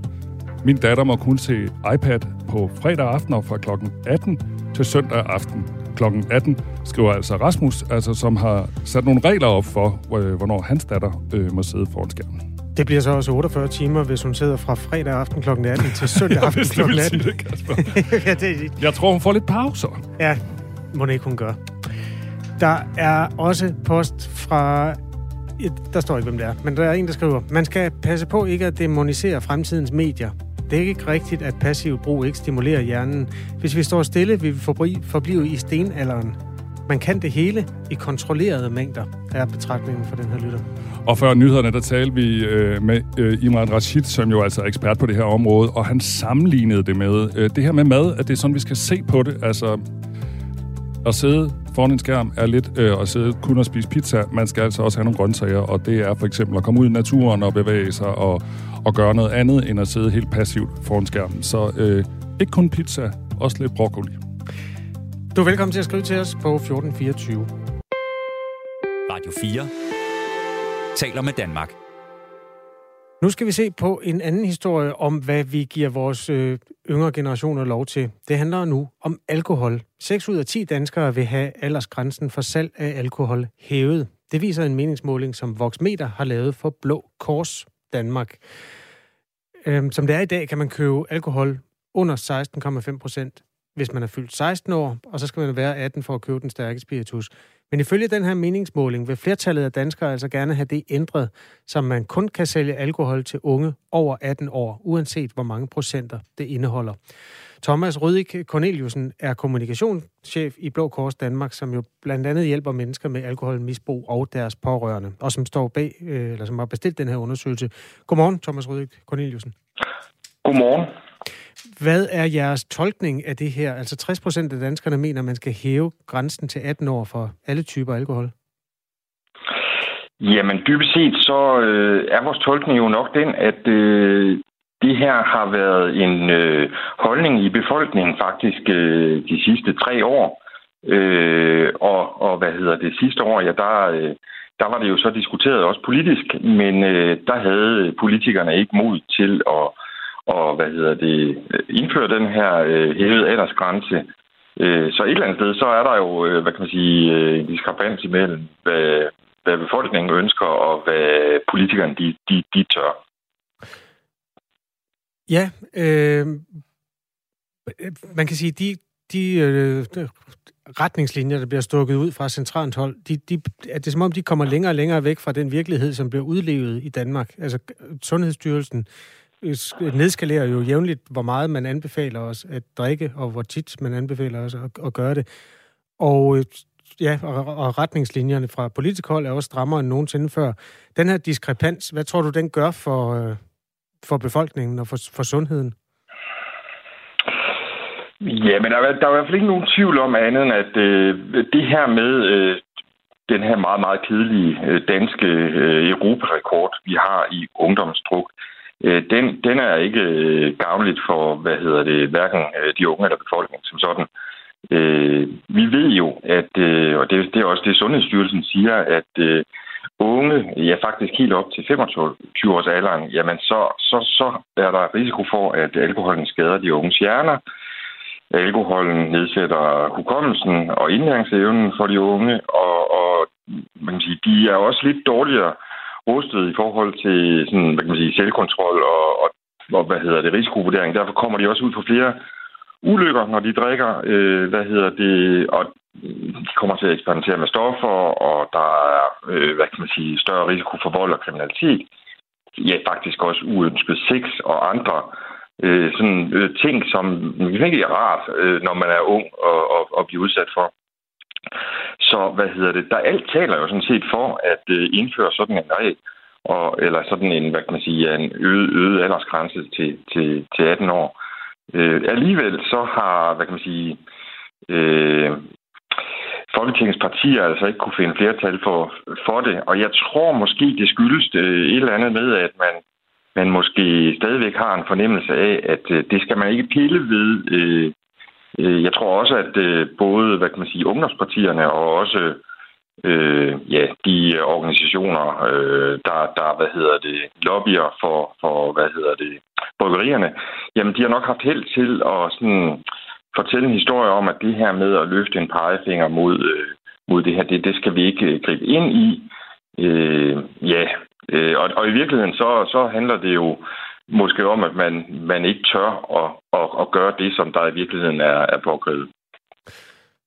[0.67, 1.53] Min datter må kun se
[1.93, 3.69] iPad på fredag aften og fra kl.
[4.07, 4.39] 18
[4.75, 5.63] til søndag aften
[5.95, 6.03] kl.
[6.31, 10.85] 18, skriver altså Rasmus, altså, som har sat nogle regler op for, øh, hvornår hans
[10.85, 12.41] datter øh, må sidde foran skærmen.
[12.77, 15.49] Det bliver så også 48 timer, hvis hun sidder fra fredag aften kl.
[15.49, 16.99] 18 til søndag aften kl.
[16.99, 17.19] 18.
[17.19, 20.01] Det, ja, det, jeg tror, hun får lidt pauser.
[20.19, 20.37] Ja,
[20.95, 21.53] må det ikke hun gør.
[22.59, 24.93] Der er også post fra...
[25.93, 28.25] Der står ikke, hvem det er, men der er en, der skriver, man skal passe
[28.25, 30.29] på ikke at demonisere fremtidens medier.
[30.71, 33.27] Det er ikke rigtigt, at passiv brug ikke stimulerer hjernen.
[33.59, 34.59] Hvis vi står stille, vil vi
[35.03, 36.35] forblive i stenalderen.
[36.89, 40.59] Man kan det hele i kontrollerede mængder, er betragtningen for den her lytter.
[41.07, 44.65] Og før nyhederne, der talte vi øh, med øh, Imran Rashid, som jo altså er
[44.65, 48.15] ekspert på det her område, og han sammenlignede det med øh, det her med mad,
[48.17, 49.37] at det er sådan, vi skal se på det.
[49.43, 49.79] Altså,
[51.07, 54.23] at sidde foran en skærm er lidt øh, at sidde kun og spise pizza.
[54.31, 56.85] Man skal altså også have nogle grøntsager, og det er for eksempel at komme ud
[56.85, 58.41] i naturen og bevæge sig og,
[58.85, 61.43] og gøre noget andet, end at sidde helt passivt foran skærmen.
[61.43, 62.05] Så øh,
[62.39, 64.13] ikke kun pizza, også lidt broccoli.
[65.35, 67.47] Du er velkommen til at skrive til os på 1424.
[69.11, 69.67] Radio 4
[70.95, 71.86] taler med Danmark.
[73.21, 77.11] Nu skal vi se på en anden historie om, hvad vi giver vores øh, yngre
[77.11, 78.11] generationer lov til.
[78.27, 79.81] Det handler nu om alkohol.
[79.99, 84.07] 6 ud af 10 danskere vil have aldersgrænsen for salg af alkohol hævet.
[84.31, 88.37] Det viser en meningsmåling, som Voxmeter har lavet for Blå Kors Danmark.
[89.65, 91.59] Øhm, som det er i dag, kan man købe alkohol
[91.93, 92.15] under
[92.91, 93.43] 16,5 procent,
[93.75, 96.39] hvis man er fyldt 16 år, og så skal man være 18 for at købe
[96.39, 97.29] den stærke spiritus.
[97.71, 101.29] Men ifølge den her meningsmåling vil flertallet af danskere altså gerne have det ændret,
[101.67, 106.19] så man kun kan sælge alkohol til unge over 18 år, uanset hvor mange procenter
[106.37, 106.93] det indeholder.
[107.63, 113.09] Thomas Rydik Corneliusen er kommunikationschef i Blå Kors Danmark, som jo blandt andet hjælper mennesker
[113.09, 117.07] med alkoholmisbrug og deres pårørende, og som står bag, øh, eller som har bestilt den
[117.07, 117.69] her undersøgelse.
[118.07, 119.53] Godmorgen, Thomas Rydik Corneliusen.
[120.43, 120.85] Godmorgen.
[121.83, 123.73] Hvad er jeres tolkning af det her?
[123.73, 127.29] Altså 60 procent af danskerne mener, at man skal hæve grænsen til 18 år for
[127.47, 128.29] alle typer alkohol.
[130.19, 134.39] Jamen dybest set så øh, er vores tolkning jo nok den, at øh,
[134.81, 140.43] det her har været en øh, holdning i befolkningen faktisk øh, de sidste tre år.
[140.85, 144.15] Øh, og, og hvad hedder det sidste år, ja, der, øh,
[144.59, 148.99] der var det jo så diskuteret også politisk, men øh, der havde politikerne ikke mod
[149.17, 149.67] til at
[150.27, 151.17] og hvad hedder det,
[151.69, 153.97] indføre den her øh, hævede aldersgrænse.
[154.59, 157.11] Øh, så et eller andet sted, så er der jo, øh, hvad kan man sige,
[157.13, 159.09] øh, en diskrepans imellem, hvad,
[159.43, 162.91] hvad befolkningen ønsker, og hvad politikerne de, de, de tør.
[165.29, 165.49] Ja,
[165.83, 166.25] øh,
[168.15, 168.75] man kan sige, de,
[169.13, 169.85] de øh,
[170.79, 174.21] retningslinjer, der bliver stukket ud fra centralt hold, de, de, er det som om, de
[174.21, 177.33] kommer længere og længere væk fra den virkelighed, som bliver udlevet i Danmark.
[177.37, 178.87] Altså, øh, Sundhedsstyrelsen
[179.93, 184.39] nedskalerer jo jævnligt, hvor meget man anbefaler os at drikke, og hvor tit man anbefaler
[184.39, 185.27] os at, at gøre det.
[185.99, 186.43] Og øh,
[187.01, 190.53] ja, og, og retningslinjerne fra politisk hold er også strammere end nogensinde før.
[190.97, 193.35] Den her diskrepans, hvad tror du, den gør for, øh,
[194.05, 195.73] for befolkningen og for, for sundheden?
[198.21, 200.53] Ja, men der er, der er i hvert fald ikke nogen tvivl om andet end,
[200.53, 202.57] at øh, det her med øh,
[203.29, 205.27] den her meget, meget kedelige øh, danske
[205.61, 211.35] øh, europarekord, vi har i ungdomsdruk, øh, Øh, den, den er ikke øh, gavnligt for,
[211.35, 214.07] hvad hedder det, hverken øh, de unge eller befolkningen som sådan.
[214.71, 219.11] Øh, vi ved jo, at, øh, og det, det er også det, Sundhedsstyrelsen siger, at
[219.19, 219.43] øh,
[219.99, 224.95] unge, ja faktisk helt op til 25 års alderen, jamen så, så, så er der
[224.95, 227.37] risiko for, at alkoholen skader de unges hjerner.
[228.33, 233.27] Alkoholen nedsætter hukommelsen og indlæringsevnen for de unge, og, og
[233.81, 235.53] man kan sige, de er også lidt dårligere
[236.07, 239.29] rustet i forhold til sådan, hvad kan man sige, selvkontrol og, og,
[239.79, 240.95] og hvad hedder det, risikovurdering.
[240.95, 242.13] Derfor kommer de også ud for flere
[242.83, 244.01] ulykker, når de drikker.
[244.03, 245.47] Øh, hvad hedder det?
[245.49, 245.63] Og
[246.47, 247.97] de kommer til at eksperimentere med stoffer,
[248.27, 251.81] og der er, øh, hvad kan man sige, større risiko for vold og kriminalitet.
[252.57, 254.97] Ja, faktisk også uønsket sex og andre
[255.63, 257.05] øh, sådan, øh, ting, som
[257.39, 260.73] virkelig er rart, øh, når man er ung og, og, og bliver udsat for.
[262.11, 262.87] Så hvad hedder det?
[262.91, 265.95] Der alt taler jo sådan set for at øh, indføre sådan en regel,
[266.43, 270.63] og, eller sådan en, hvad kan man sige, en øget, øget aldersgrænse til, til, til
[270.63, 271.21] 18 år.
[271.73, 273.97] Øh, alligevel så har, hvad kan man sige,
[274.69, 275.31] øh,
[276.57, 278.93] Folketingets partier altså ikke kunne finde flertal for,
[279.25, 279.61] for det.
[279.69, 282.75] Og jeg tror måske, det skyldes det et eller andet med, at man,
[283.35, 287.51] man måske stadigvæk har en fornemmelse af, at øh, det skal man ikke pille ved.
[287.51, 287.91] Øh,
[288.59, 292.33] Øh, jeg tror også, at øh, både hvad kan man sige, ungdomspartierne og også
[293.03, 299.15] øh, ja, de organisationer, øh, der, der hvad hedder det, lobbyer for, for hvad hedder
[299.15, 299.39] det,
[299.79, 300.33] bryggerierne,
[300.75, 302.83] jamen de har nok haft held til at sådan,
[303.35, 306.67] fortælle en historie om, at det her med at løfte en pegefinger mod, øh,
[307.07, 309.07] mod det her, det, det skal vi ikke øh, gribe ind i.
[309.79, 310.83] Øh, ja,
[311.33, 313.57] øh, og, og i virkeligheden så, så handler det jo
[314.09, 315.89] måske om, at man, man ikke tør
[316.21, 316.29] at,
[316.59, 319.09] at, at gøre det, som der i virkeligheden er, er påkrævet.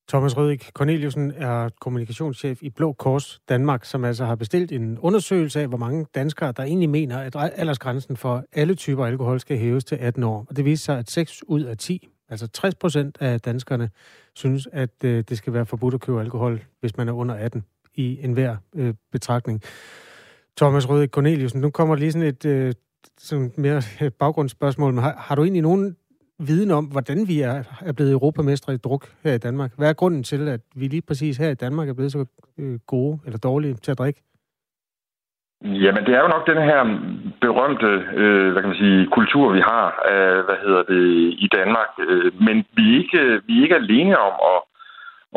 [0.09, 5.61] Thomas Rødik Corneliusen er kommunikationschef i Blå Kors Danmark, som altså har bestilt en undersøgelse
[5.61, 9.85] af, hvor mange danskere, der egentlig mener, at aldersgrænsen for alle typer alkohol skal hæves
[9.85, 10.47] til 18 år.
[10.49, 13.91] Og det viser sig, at 6 ud af 10 Altså 60 procent af danskerne
[14.35, 17.64] synes, at øh, det skal være forbudt at købe alkohol, hvis man er under 18
[17.95, 19.62] i enhver øh, betragtning.
[20.57, 22.72] Thomas Rødik Corneliusen, nu kommer lige sådan et øh,
[23.19, 23.83] sådan mere
[24.19, 24.93] baggrundsspørgsmål.
[24.93, 25.97] Men har, har du egentlig nogen
[26.39, 29.71] viden om, hvordan vi er, er blevet europamestre i druk her i Danmark?
[29.79, 32.27] Hvad er grunden til, at vi lige præcis her i Danmark er blevet så
[32.59, 34.23] øh, gode eller dårlige til at drikke?
[35.65, 36.81] Jamen, det er jo nok den her
[37.41, 37.91] berømte,
[38.23, 41.05] øh, hvad kan man sige, kultur, vi har, øh, hvad hedder det,
[41.45, 41.91] i Danmark.
[41.99, 44.61] Øh, men vi er ikke, vi er ikke alene om at,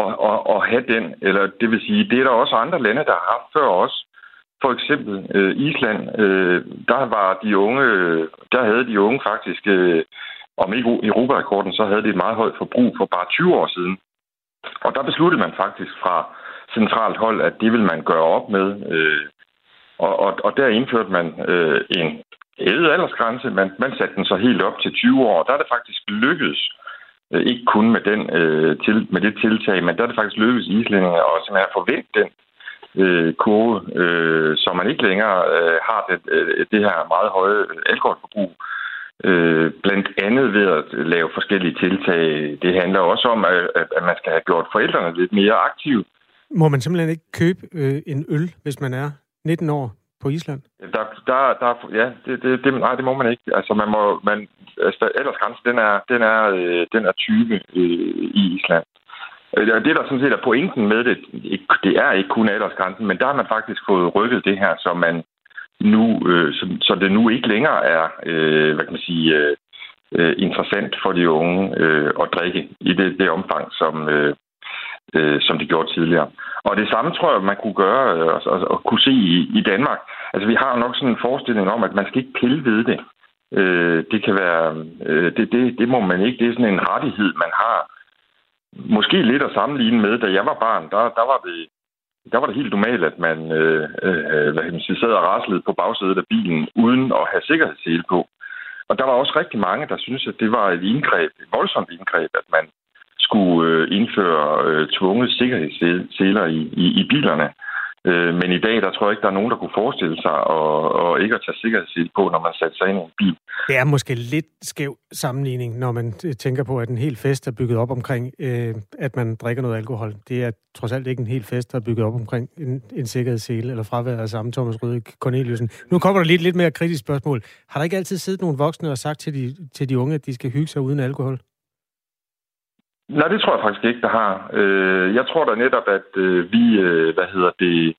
[0.03, 3.05] at, at, at have den, eller det vil sige, det er der også andre lande,
[3.09, 3.95] der har haft før os.
[4.63, 7.85] For eksempel øh, Island, øh, der var de unge,
[8.51, 10.03] der havde de unge faktisk, øh,
[10.57, 13.97] om ikke Europarekorden, så havde de et meget højt forbrug for bare 20 år siden.
[14.85, 16.15] Og der besluttede man faktisk fra
[16.73, 18.67] centralt hold, at det vil man gøre op med.
[18.93, 19.25] Øh,
[19.97, 22.07] og, og, og der indførte man øh, en
[22.59, 23.49] hævet aldersgrænse.
[23.49, 25.39] Man, man satte den så helt op til 20 år.
[25.39, 26.61] Og der er det faktisk lykkedes,
[27.33, 30.37] øh, ikke kun med, den, øh, til, med det tiltag, men der er det faktisk
[30.37, 32.29] lykkedes islændinge at simpelthen forvente den
[32.95, 37.65] øh, kurve, øh, så man ikke længere øh, har det, øh, det her meget høje
[37.85, 38.51] alkoholforbrug.
[39.23, 42.23] Øh, blandt andet ved at lave forskellige tiltag.
[42.61, 46.03] Det handler også om, at, at man skal have gjort forældrene lidt mere aktive.
[46.51, 49.11] Må man simpelthen ikke købe øh, en øl, hvis man er
[49.45, 49.91] 19 år
[50.21, 50.61] på Island?
[50.95, 53.43] Der, der, der, ja, det, det, det, nej, det må man ikke.
[53.57, 54.47] Altså, man må, man,
[54.87, 57.61] altså, aldersgrænsen, den er, den er, øh, den er 20 øh,
[58.41, 58.85] i Island.
[59.57, 61.17] Øh, det, der sådan set er pointen med det,
[61.83, 64.93] det er ikke kun aldersgrænsen, men der har man faktisk fået rykket det her, så
[64.93, 65.23] man
[65.79, 69.55] nu, øh, så, så det nu ikke længere er, øh, hvad kan man sige, øh,
[70.15, 74.35] øh interessant for de unge øh, at drikke i det, det omfang, som, øh,
[75.15, 76.29] øh, som de gjorde tidligere.
[76.63, 79.51] Og det samme tror jeg, man kunne gøre øh, og, og, og kunne se i,
[79.59, 79.99] i Danmark.
[80.33, 82.99] Altså, vi har nok sådan en forestilling om, at man skal ikke pille ved det.
[83.59, 84.85] Øh, det kan være...
[85.05, 86.37] Øh, det, det, det må man ikke.
[86.37, 87.79] Det er sådan en rettighed, man har.
[88.75, 91.67] Måske lidt at sammenligne med, da jeg var barn, der, der var det
[92.31, 95.23] der var det helt normalt, at man, øh, øh, hvad kan man sige, sad og
[95.23, 98.27] raslede på bagsædet af bilen, uden at have sikkerhedssele på.
[98.89, 101.89] Og der var også rigtig mange, der syntes, at det var et indgreb, et voldsomt
[101.91, 102.65] indgreb, at man
[103.19, 107.49] skulle øh, indføre øh, tvunget sikkerhedsseler i, i, i bilerne.
[108.09, 110.37] Øh, men i dag, der tror jeg ikke, der er nogen, der kunne forestille sig
[110.55, 113.35] og, og ikke at tage sikkerhedssel på, når man satte sig ind i en bil.
[113.67, 117.47] Det er måske lidt skæv sammenligning, når man øh, tænker på, at en hel fest
[117.47, 120.13] er bygget op omkring, øh, at man drikker noget alkohol.
[120.29, 123.05] Det er trods alt ikke en hel fest, der er bygget op omkring en, en
[123.05, 125.69] sikkerhedssele eller fraværet af samme Thomas Røde Corneliusen.
[125.91, 127.41] Nu kommer der lidt, lidt mere kritisk spørgsmål.
[127.69, 130.25] Har der ikke altid siddet nogle voksne og sagt til de, til de unge, at
[130.25, 131.39] de skal hygge sig uden alkohol?
[133.09, 134.49] Nej, det tror jeg faktisk ikke, der har.
[134.53, 137.95] Øh, jeg tror da netop, at øh, vi, øh, hvad hedder det,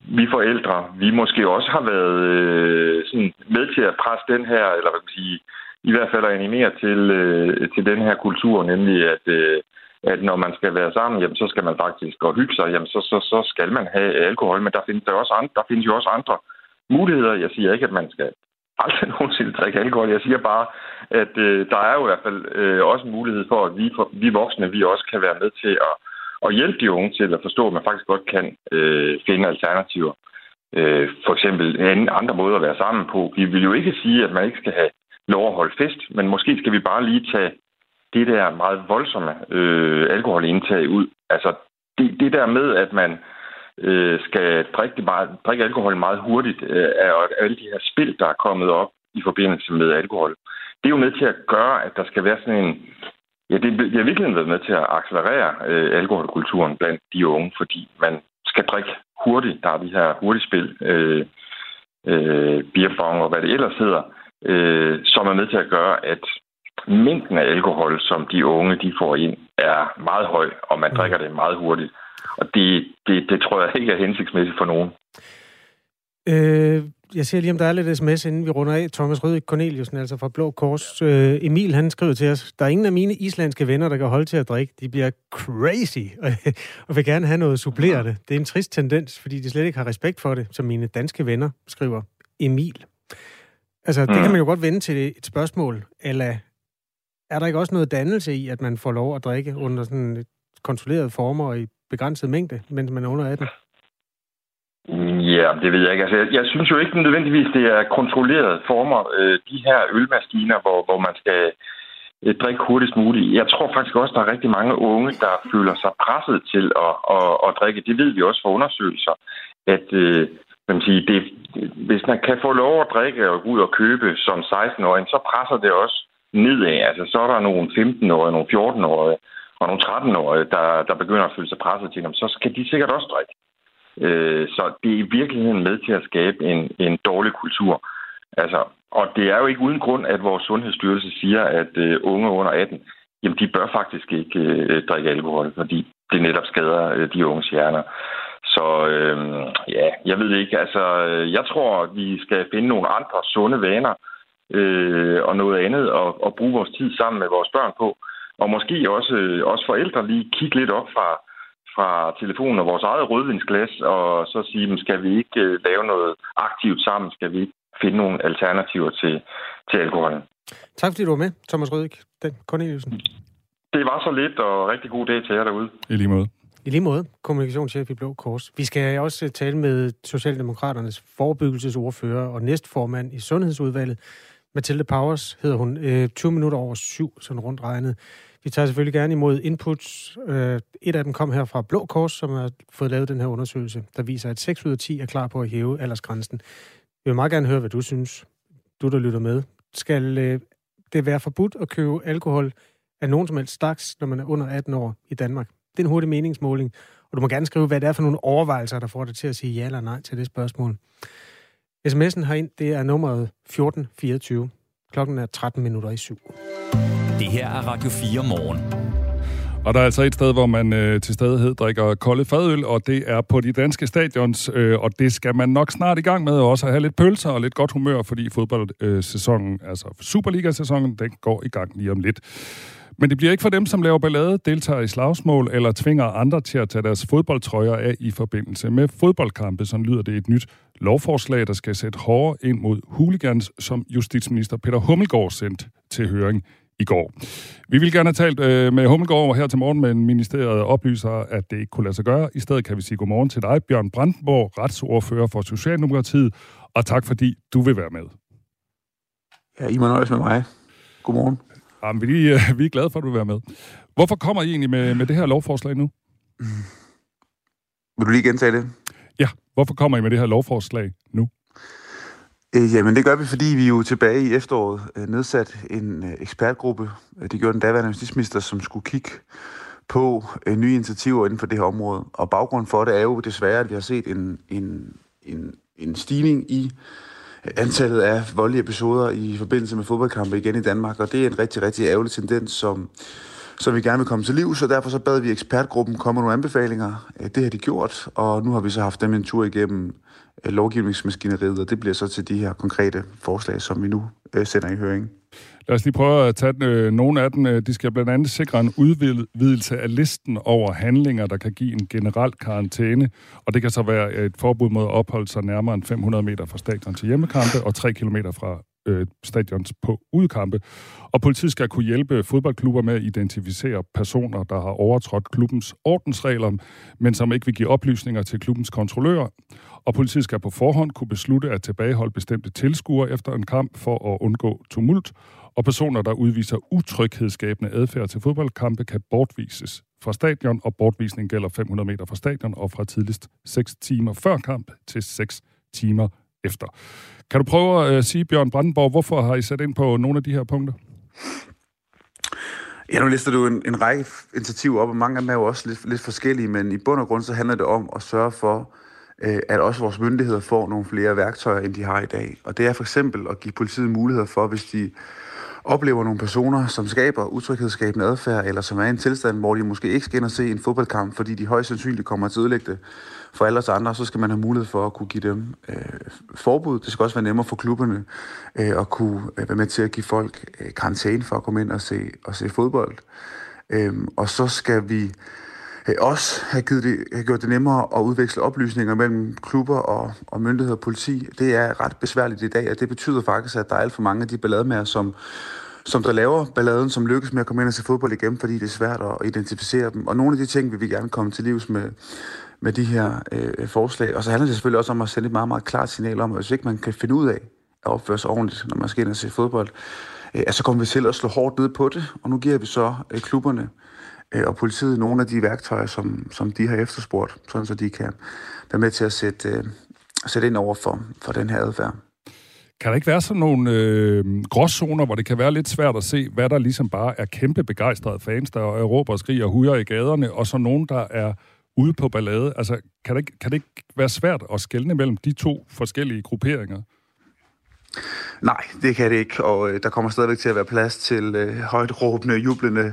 [0.00, 4.64] vi forældre, vi måske også har været øh, sådan med til at presse den her,
[4.76, 5.40] eller hvad kan man sige,
[5.84, 9.60] i hvert fald at animere til, øh, til den her kultur, nemlig at, øh,
[10.02, 12.86] at når man skal være sammen, jamen, så skal man faktisk gå hygge sig, jamen,
[12.94, 15.86] så, så, så skal man have alkohol, men der findes, der, også andre, der findes
[15.86, 16.36] jo også andre
[16.90, 17.34] muligheder.
[17.34, 18.30] Jeg siger ikke, at man skal
[18.78, 20.10] aldrig nogensinde drikke alkohol.
[20.10, 20.66] Jeg siger bare,
[21.10, 23.90] at øh, der er jo i hvert fald øh, også en mulighed for, at vi,
[23.96, 25.94] for, vi voksne vi også kan være med til at,
[26.46, 30.12] at hjælpe de unge til at forstå, at man faktisk godt kan øh, finde alternativer.
[30.74, 33.32] Øh, for eksempel en andre måder at være sammen på.
[33.36, 34.90] Vi vil jo ikke sige, at man ikke skal have
[35.28, 37.52] lov at holde fest, men måske skal vi bare lige tage
[38.12, 41.06] det der meget voldsomme øh, alkoholindtag ud.
[41.30, 41.54] Altså,
[41.98, 43.18] det, det der med, at man
[43.78, 48.26] øh, skal drikke, meget, drikke alkohol meget hurtigt, øh, og alle de her spil, der
[48.26, 50.34] er kommet op i forbindelse med alkohol,
[50.80, 52.88] det er jo med til at gøre, at der skal være sådan en...
[53.50, 57.52] Ja, det, det har virkelig været med til at accelerere øh, alkoholkulturen blandt de unge,
[57.56, 58.90] fordi man skal drikke
[59.24, 59.62] hurtigt.
[59.62, 61.26] Der er de her hurtigspil, øh,
[62.06, 64.02] øh, beerbong og hvad det ellers hedder,
[64.44, 66.24] øh, som er med til at gøre, at
[66.86, 70.96] mængden af alkohol, som de unge de får ind, er meget høj, og man mm.
[70.96, 71.92] drikker det meget hurtigt.
[72.38, 74.90] Og det, det, det tror jeg ikke er hensigtsmæssigt for nogen.
[76.28, 78.90] Øh, jeg ser lige, om der er lidt sms, inden vi runder af.
[78.90, 81.02] Thomas Røde Corneliusen, altså fra Blå Kors.
[81.02, 84.06] Øh, Emil, han skriver til os, der er ingen af mine islandske venner, der kan
[84.06, 84.74] holde til at drikke.
[84.80, 85.98] De bliver crazy,
[86.88, 88.16] og vil gerne have noget supplerende.
[88.28, 90.86] Det er en trist tendens, fordi de slet ikke har respekt for det, som mine
[90.86, 92.02] danske venner, skriver
[92.40, 92.84] Emil.
[93.84, 96.36] Altså, det kan man jo godt vende til et spørgsmål, eller
[97.30, 100.24] er der ikke også noget dannelse i, at man får lov at drikke under sådan
[100.62, 103.46] kontrollerede former og i begrænset mængde, mens man er under 18?
[105.36, 106.04] Ja, det ved jeg ikke.
[106.04, 110.58] Altså, jeg, jeg synes jo ikke nødvendigvis, det er kontrollerede former, øh, de her ølmaskiner,
[110.60, 111.52] hvor, hvor man skal
[112.24, 113.34] øh, drikke hurtigst muligt.
[113.34, 116.94] Jeg tror faktisk også, der er rigtig mange unge, der føler sig presset til at,
[117.16, 117.86] at, at drikke.
[117.88, 119.14] Det ved vi også fra undersøgelser,
[119.66, 120.28] at øh,
[120.68, 121.20] man sige, det,
[121.88, 125.18] hvis man kan få lov at drikke og gå ud og købe som 16-årig, så
[125.30, 125.98] presser det også
[126.32, 126.78] nedad.
[126.88, 129.18] Altså, så er der nogle 15-årige, nogle 14-årige
[129.60, 132.14] og nogle 13-årige, der, der begynder at føle sig presset til dem.
[132.14, 133.32] Så skal de sikkert også drikke.
[134.00, 137.88] Øh, så det er i virkeligheden med til at skabe en, en dårlig kultur.
[138.36, 142.30] Altså, og det er jo ikke uden grund, at vores sundhedsstyrelse siger, at øh, unge
[142.30, 142.82] under 18,
[143.22, 147.48] jamen de bør faktisk ikke øh, drikke alkohol, fordi det netop skader øh, de unges
[147.48, 147.82] hjerner.
[148.44, 149.18] Så øh,
[149.68, 150.58] ja, jeg ved ikke.
[150.58, 153.94] Altså, øh, jeg tror, at vi skal finde nogle andre sunde vaner
[154.54, 157.96] øh, og noget andet og, og bruge vores tid sammen med vores børn på.
[158.38, 161.08] Og måske også, øh, også forældre lige kigge lidt op fra,
[161.78, 166.14] fra telefonen og vores eget rødvinsglas, og så sige, skal vi ikke øh, lave noget
[166.36, 167.10] aktivt sammen?
[167.16, 169.14] Skal vi ikke finde nogle alternativer til,
[169.70, 170.22] til alkoholen?
[170.80, 172.92] Tak fordi du var med, Thomas Rødik, den Corneliusen.
[173.72, 175.68] Det var så lidt, og rigtig god dag til jer derude.
[175.88, 176.26] I lige måde.
[176.66, 178.52] I lige måde, kommunikationschef i Blå Kors.
[178.56, 183.98] Vi skal også tale med Socialdemokraternes forebyggelsesordfører og næstformand i Sundhedsudvalget.
[184.54, 185.76] Mathilde Powers hedder hun.
[186.08, 187.98] 20 øh, minutter over syv, sådan rundt regnet.
[188.44, 190.18] Vi tager selvfølgelig gerne imod inputs.
[190.28, 193.26] Øh, et af dem kom her fra Blå Kors, som har fået lavet den her
[193.26, 196.40] undersøgelse, der viser, at 6 ud af 10 er klar på at hæve aldersgrænsen.
[197.04, 198.24] Jeg vil meget gerne høre, hvad du synes,
[198.82, 199.42] du der lytter med.
[199.74, 200.40] Skal øh,
[200.92, 202.52] det være forbudt at købe alkohol
[203.00, 205.48] af nogen som helst slags, når man er under 18 år i Danmark?
[205.48, 206.72] Det er en hurtig meningsmåling,
[207.10, 209.28] og du må gerne skrive, hvad det er for nogle overvejelser, der får dig til
[209.28, 210.76] at sige ja eller nej til det spørgsmål.
[211.88, 214.50] SMS'en herind, det er nummeret 1424.
[214.92, 216.18] Klokken er 13 minutter i syv.
[217.18, 218.58] Det her er Radio 4 morgen.
[219.64, 222.86] Og der er altså et sted, hvor man øh, til stadighed drikker kolde fadøl, og
[222.86, 226.24] det er på de danske stadions, øh, og det skal man nok snart i gang
[226.24, 230.94] med, og også have lidt pølser og lidt godt humør, fordi fodboldsæsonen, øh, altså Superliga-sæsonen,
[230.94, 232.20] den går i gang lige om lidt.
[232.98, 236.40] Men det bliver ikke for dem, som laver ballade, deltager i slagsmål eller tvinger andre
[236.40, 239.66] til at tage deres fodboldtrøjer af i forbindelse med fodboldkampe.
[239.66, 240.46] Så lyder det et nyt
[240.80, 246.44] lovforslag, der skal sætte hårdere ind mod hooligans, som justitsminister Peter Hummelgaard sendte til høring
[246.78, 247.12] i går.
[247.68, 251.50] Vi vil gerne have talt øh, med Hummelgaard her til morgen, men ministeriet oplyser, at
[251.50, 252.30] det ikke kunne lade sig gøre.
[252.34, 256.34] I stedet kan vi sige godmorgen til dig, Bjørn Brandenborg, retsordfører for Socialdemokratiet,
[256.74, 258.02] og tak fordi du vil være med.
[259.60, 260.44] Ja, I må nøjes med mig.
[261.02, 261.38] Godmorgen.
[261.82, 263.40] Jamen, vi, øh, vi er glade for, at du vil være med.
[263.94, 265.90] Hvorfor kommer I egentlig med, med det her lovforslag nu?
[266.40, 266.46] Mm.
[267.98, 268.70] Vil du lige gentage det?
[269.18, 271.28] Ja, hvorfor kommer I med det her lovforslag nu?
[272.56, 276.14] Øh, jamen, det gør vi, fordi vi jo tilbage i efteråret øh, nedsat en øh,
[276.20, 276.90] ekspertgruppe.
[277.22, 279.10] Øh, det gjorde den daværende justitsminister, som skulle kigge
[279.88, 282.04] på øh, nye initiativer inden for det her område.
[282.12, 285.94] Og baggrunden for det er jo desværre, at vi har set en, en, en, en
[285.94, 286.72] stigning i
[287.44, 291.26] øh, antallet af voldelige episoder i forbindelse med fodboldkampe igen i Danmark, og det er
[291.26, 292.88] en rigtig, rigtig ærgerlig tendens, som,
[293.60, 296.22] som vi gerne vil komme til liv, så derfor så bad vi ekspertgruppen komme med
[296.22, 297.10] nogle anbefalinger.
[297.20, 299.86] Øh, det har de gjort, og nu har vi så haft dem en tur igennem
[299.86, 299.92] øh,
[300.44, 304.02] Øh, lovgivningsmaskineriet, og det bliver så til de her konkrete forslag, som vi nu
[304.34, 305.10] øh, sender i høring.
[305.68, 307.46] Lad os lige prøve at tage øh, nogle af dem.
[307.46, 311.72] Øh, de skal blandt andet sikre en udvidelse af listen over handlinger, der kan give
[311.72, 313.10] en generel karantæne.
[313.46, 316.46] Og det kan så være et forbud mod at opholde sig nærmere end 500 meter
[316.46, 320.60] fra stadion til hjemmekampe og 3 km fra øh, stadions på udkampe.
[321.12, 326.52] Og politiet skal kunne hjælpe fodboldklubber med at identificere personer, der har overtrådt klubbens ordensregler,
[327.00, 329.28] men som ikke vil give oplysninger til klubbens kontrollører.
[329.84, 334.14] Og politiet skal på forhånd kunne beslutte at tilbageholde bestemte tilskuere efter en kamp for
[334.14, 335.12] at undgå tumult
[335.58, 341.48] og personer, der udviser utryghedsskabende adfærd til fodboldkampe, kan bortvises fra stadion, og bortvisning gælder
[341.48, 345.40] 500 meter fra stadion og fra tidligst 6 timer før kamp til 6
[345.74, 346.08] timer
[346.44, 346.66] efter.
[347.30, 350.16] Kan du prøve at øh, sige, Bjørn Brandenborg, hvorfor har I sat ind på nogle
[350.16, 350.72] af de her punkter?
[352.92, 355.44] Ja, nu lister du en, en række initiativer op, og mange af dem er jo
[355.44, 358.32] også lidt, lidt forskellige, men i bund og grund så handler det om at sørge
[358.32, 358.74] for,
[359.22, 362.36] øh, at også vores myndigheder får nogle flere værktøjer, end de har i dag.
[362.44, 364.90] Og det er for eksempel at give politiet muligheder for, hvis de
[365.64, 369.62] oplever nogle personer, som skaber utryghedsskabende adfærd, eller som er i en tilstand, hvor de
[369.62, 372.42] måske ikke skal ind og se en fodboldkamp, fordi de højst sandsynligt kommer til at
[372.42, 372.78] ødelægge det
[373.32, 375.76] for alle os andre, så skal man have mulighed for at kunne give dem øh,
[376.34, 376.80] forbud.
[376.80, 378.04] Det skal også være nemmere for klubberne
[378.58, 381.60] øh, at kunne øh, være med til at give folk øh, karantæne for at komme
[381.60, 382.96] ind og se, og se fodbold.
[383.70, 385.12] Øh, og så skal vi
[385.88, 390.12] Øh, også have, givet det, have gjort det nemmere at udveksle oplysninger mellem klubber og,
[390.26, 391.28] og myndigheder og politi.
[391.38, 394.02] Det er ret besværligt i dag, og det betyder faktisk, at der er alt for
[394.02, 395.14] mange af de ballademager, som
[395.84, 398.54] som der laver balladen, som lykkes med at komme ind og se fodbold igen, fordi
[398.54, 400.06] det er svært at identificere dem.
[400.06, 401.90] Og nogle af de ting vil vi gerne komme til livs med,
[402.60, 404.16] med de her øh, forslag.
[404.16, 406.30] Og så handler det selvfølgelig også om at sende et meget, meget klart signal om,
[406.30, 407.40] at hvis ikke man kan finde ud af
[407.86, 409.68] at opføre sig ordentligt, når man skal ind og se fodbold,
[410.34, 412.04] øh, så kommer vi til at slå hårdt ned på det.
[412.22, 413.87] Og nu giver vi så øh, klubberne øh,
[414.34, 418.12] og politiet nogle af de værktøjer, som, som de har efterspurgt, sådan så de kan
[418.72, 419.64] være med til at sætte, øh,
[420.26, 421.94] sætte ind over for, for den her adfærd.
[422.80, 426.04] Kan der ikke være sådan nogle øh, gråzoner, hvor det kan være lidt svært at
[426.04, 429.74] se, hvad der ligesom bare er kæmpe begejstrede fans, der råber og skriger og hujer
[429.74, 431.32] i gaderne, og så nogen, der er
[431.76, 432.52] ude på ballade?
[432.56, 436.22] Altså, kan det, ikke, kan det ikke være svært at skelne mellem de to forskellige
[436.22, 436.82] grupperinger?
[438.42, 441.34] Nej, det kan det ikke, og øh, der kommer stadigvæk til at være plads til
[441.34, 442.92] øh, højt råbende, jublende øh,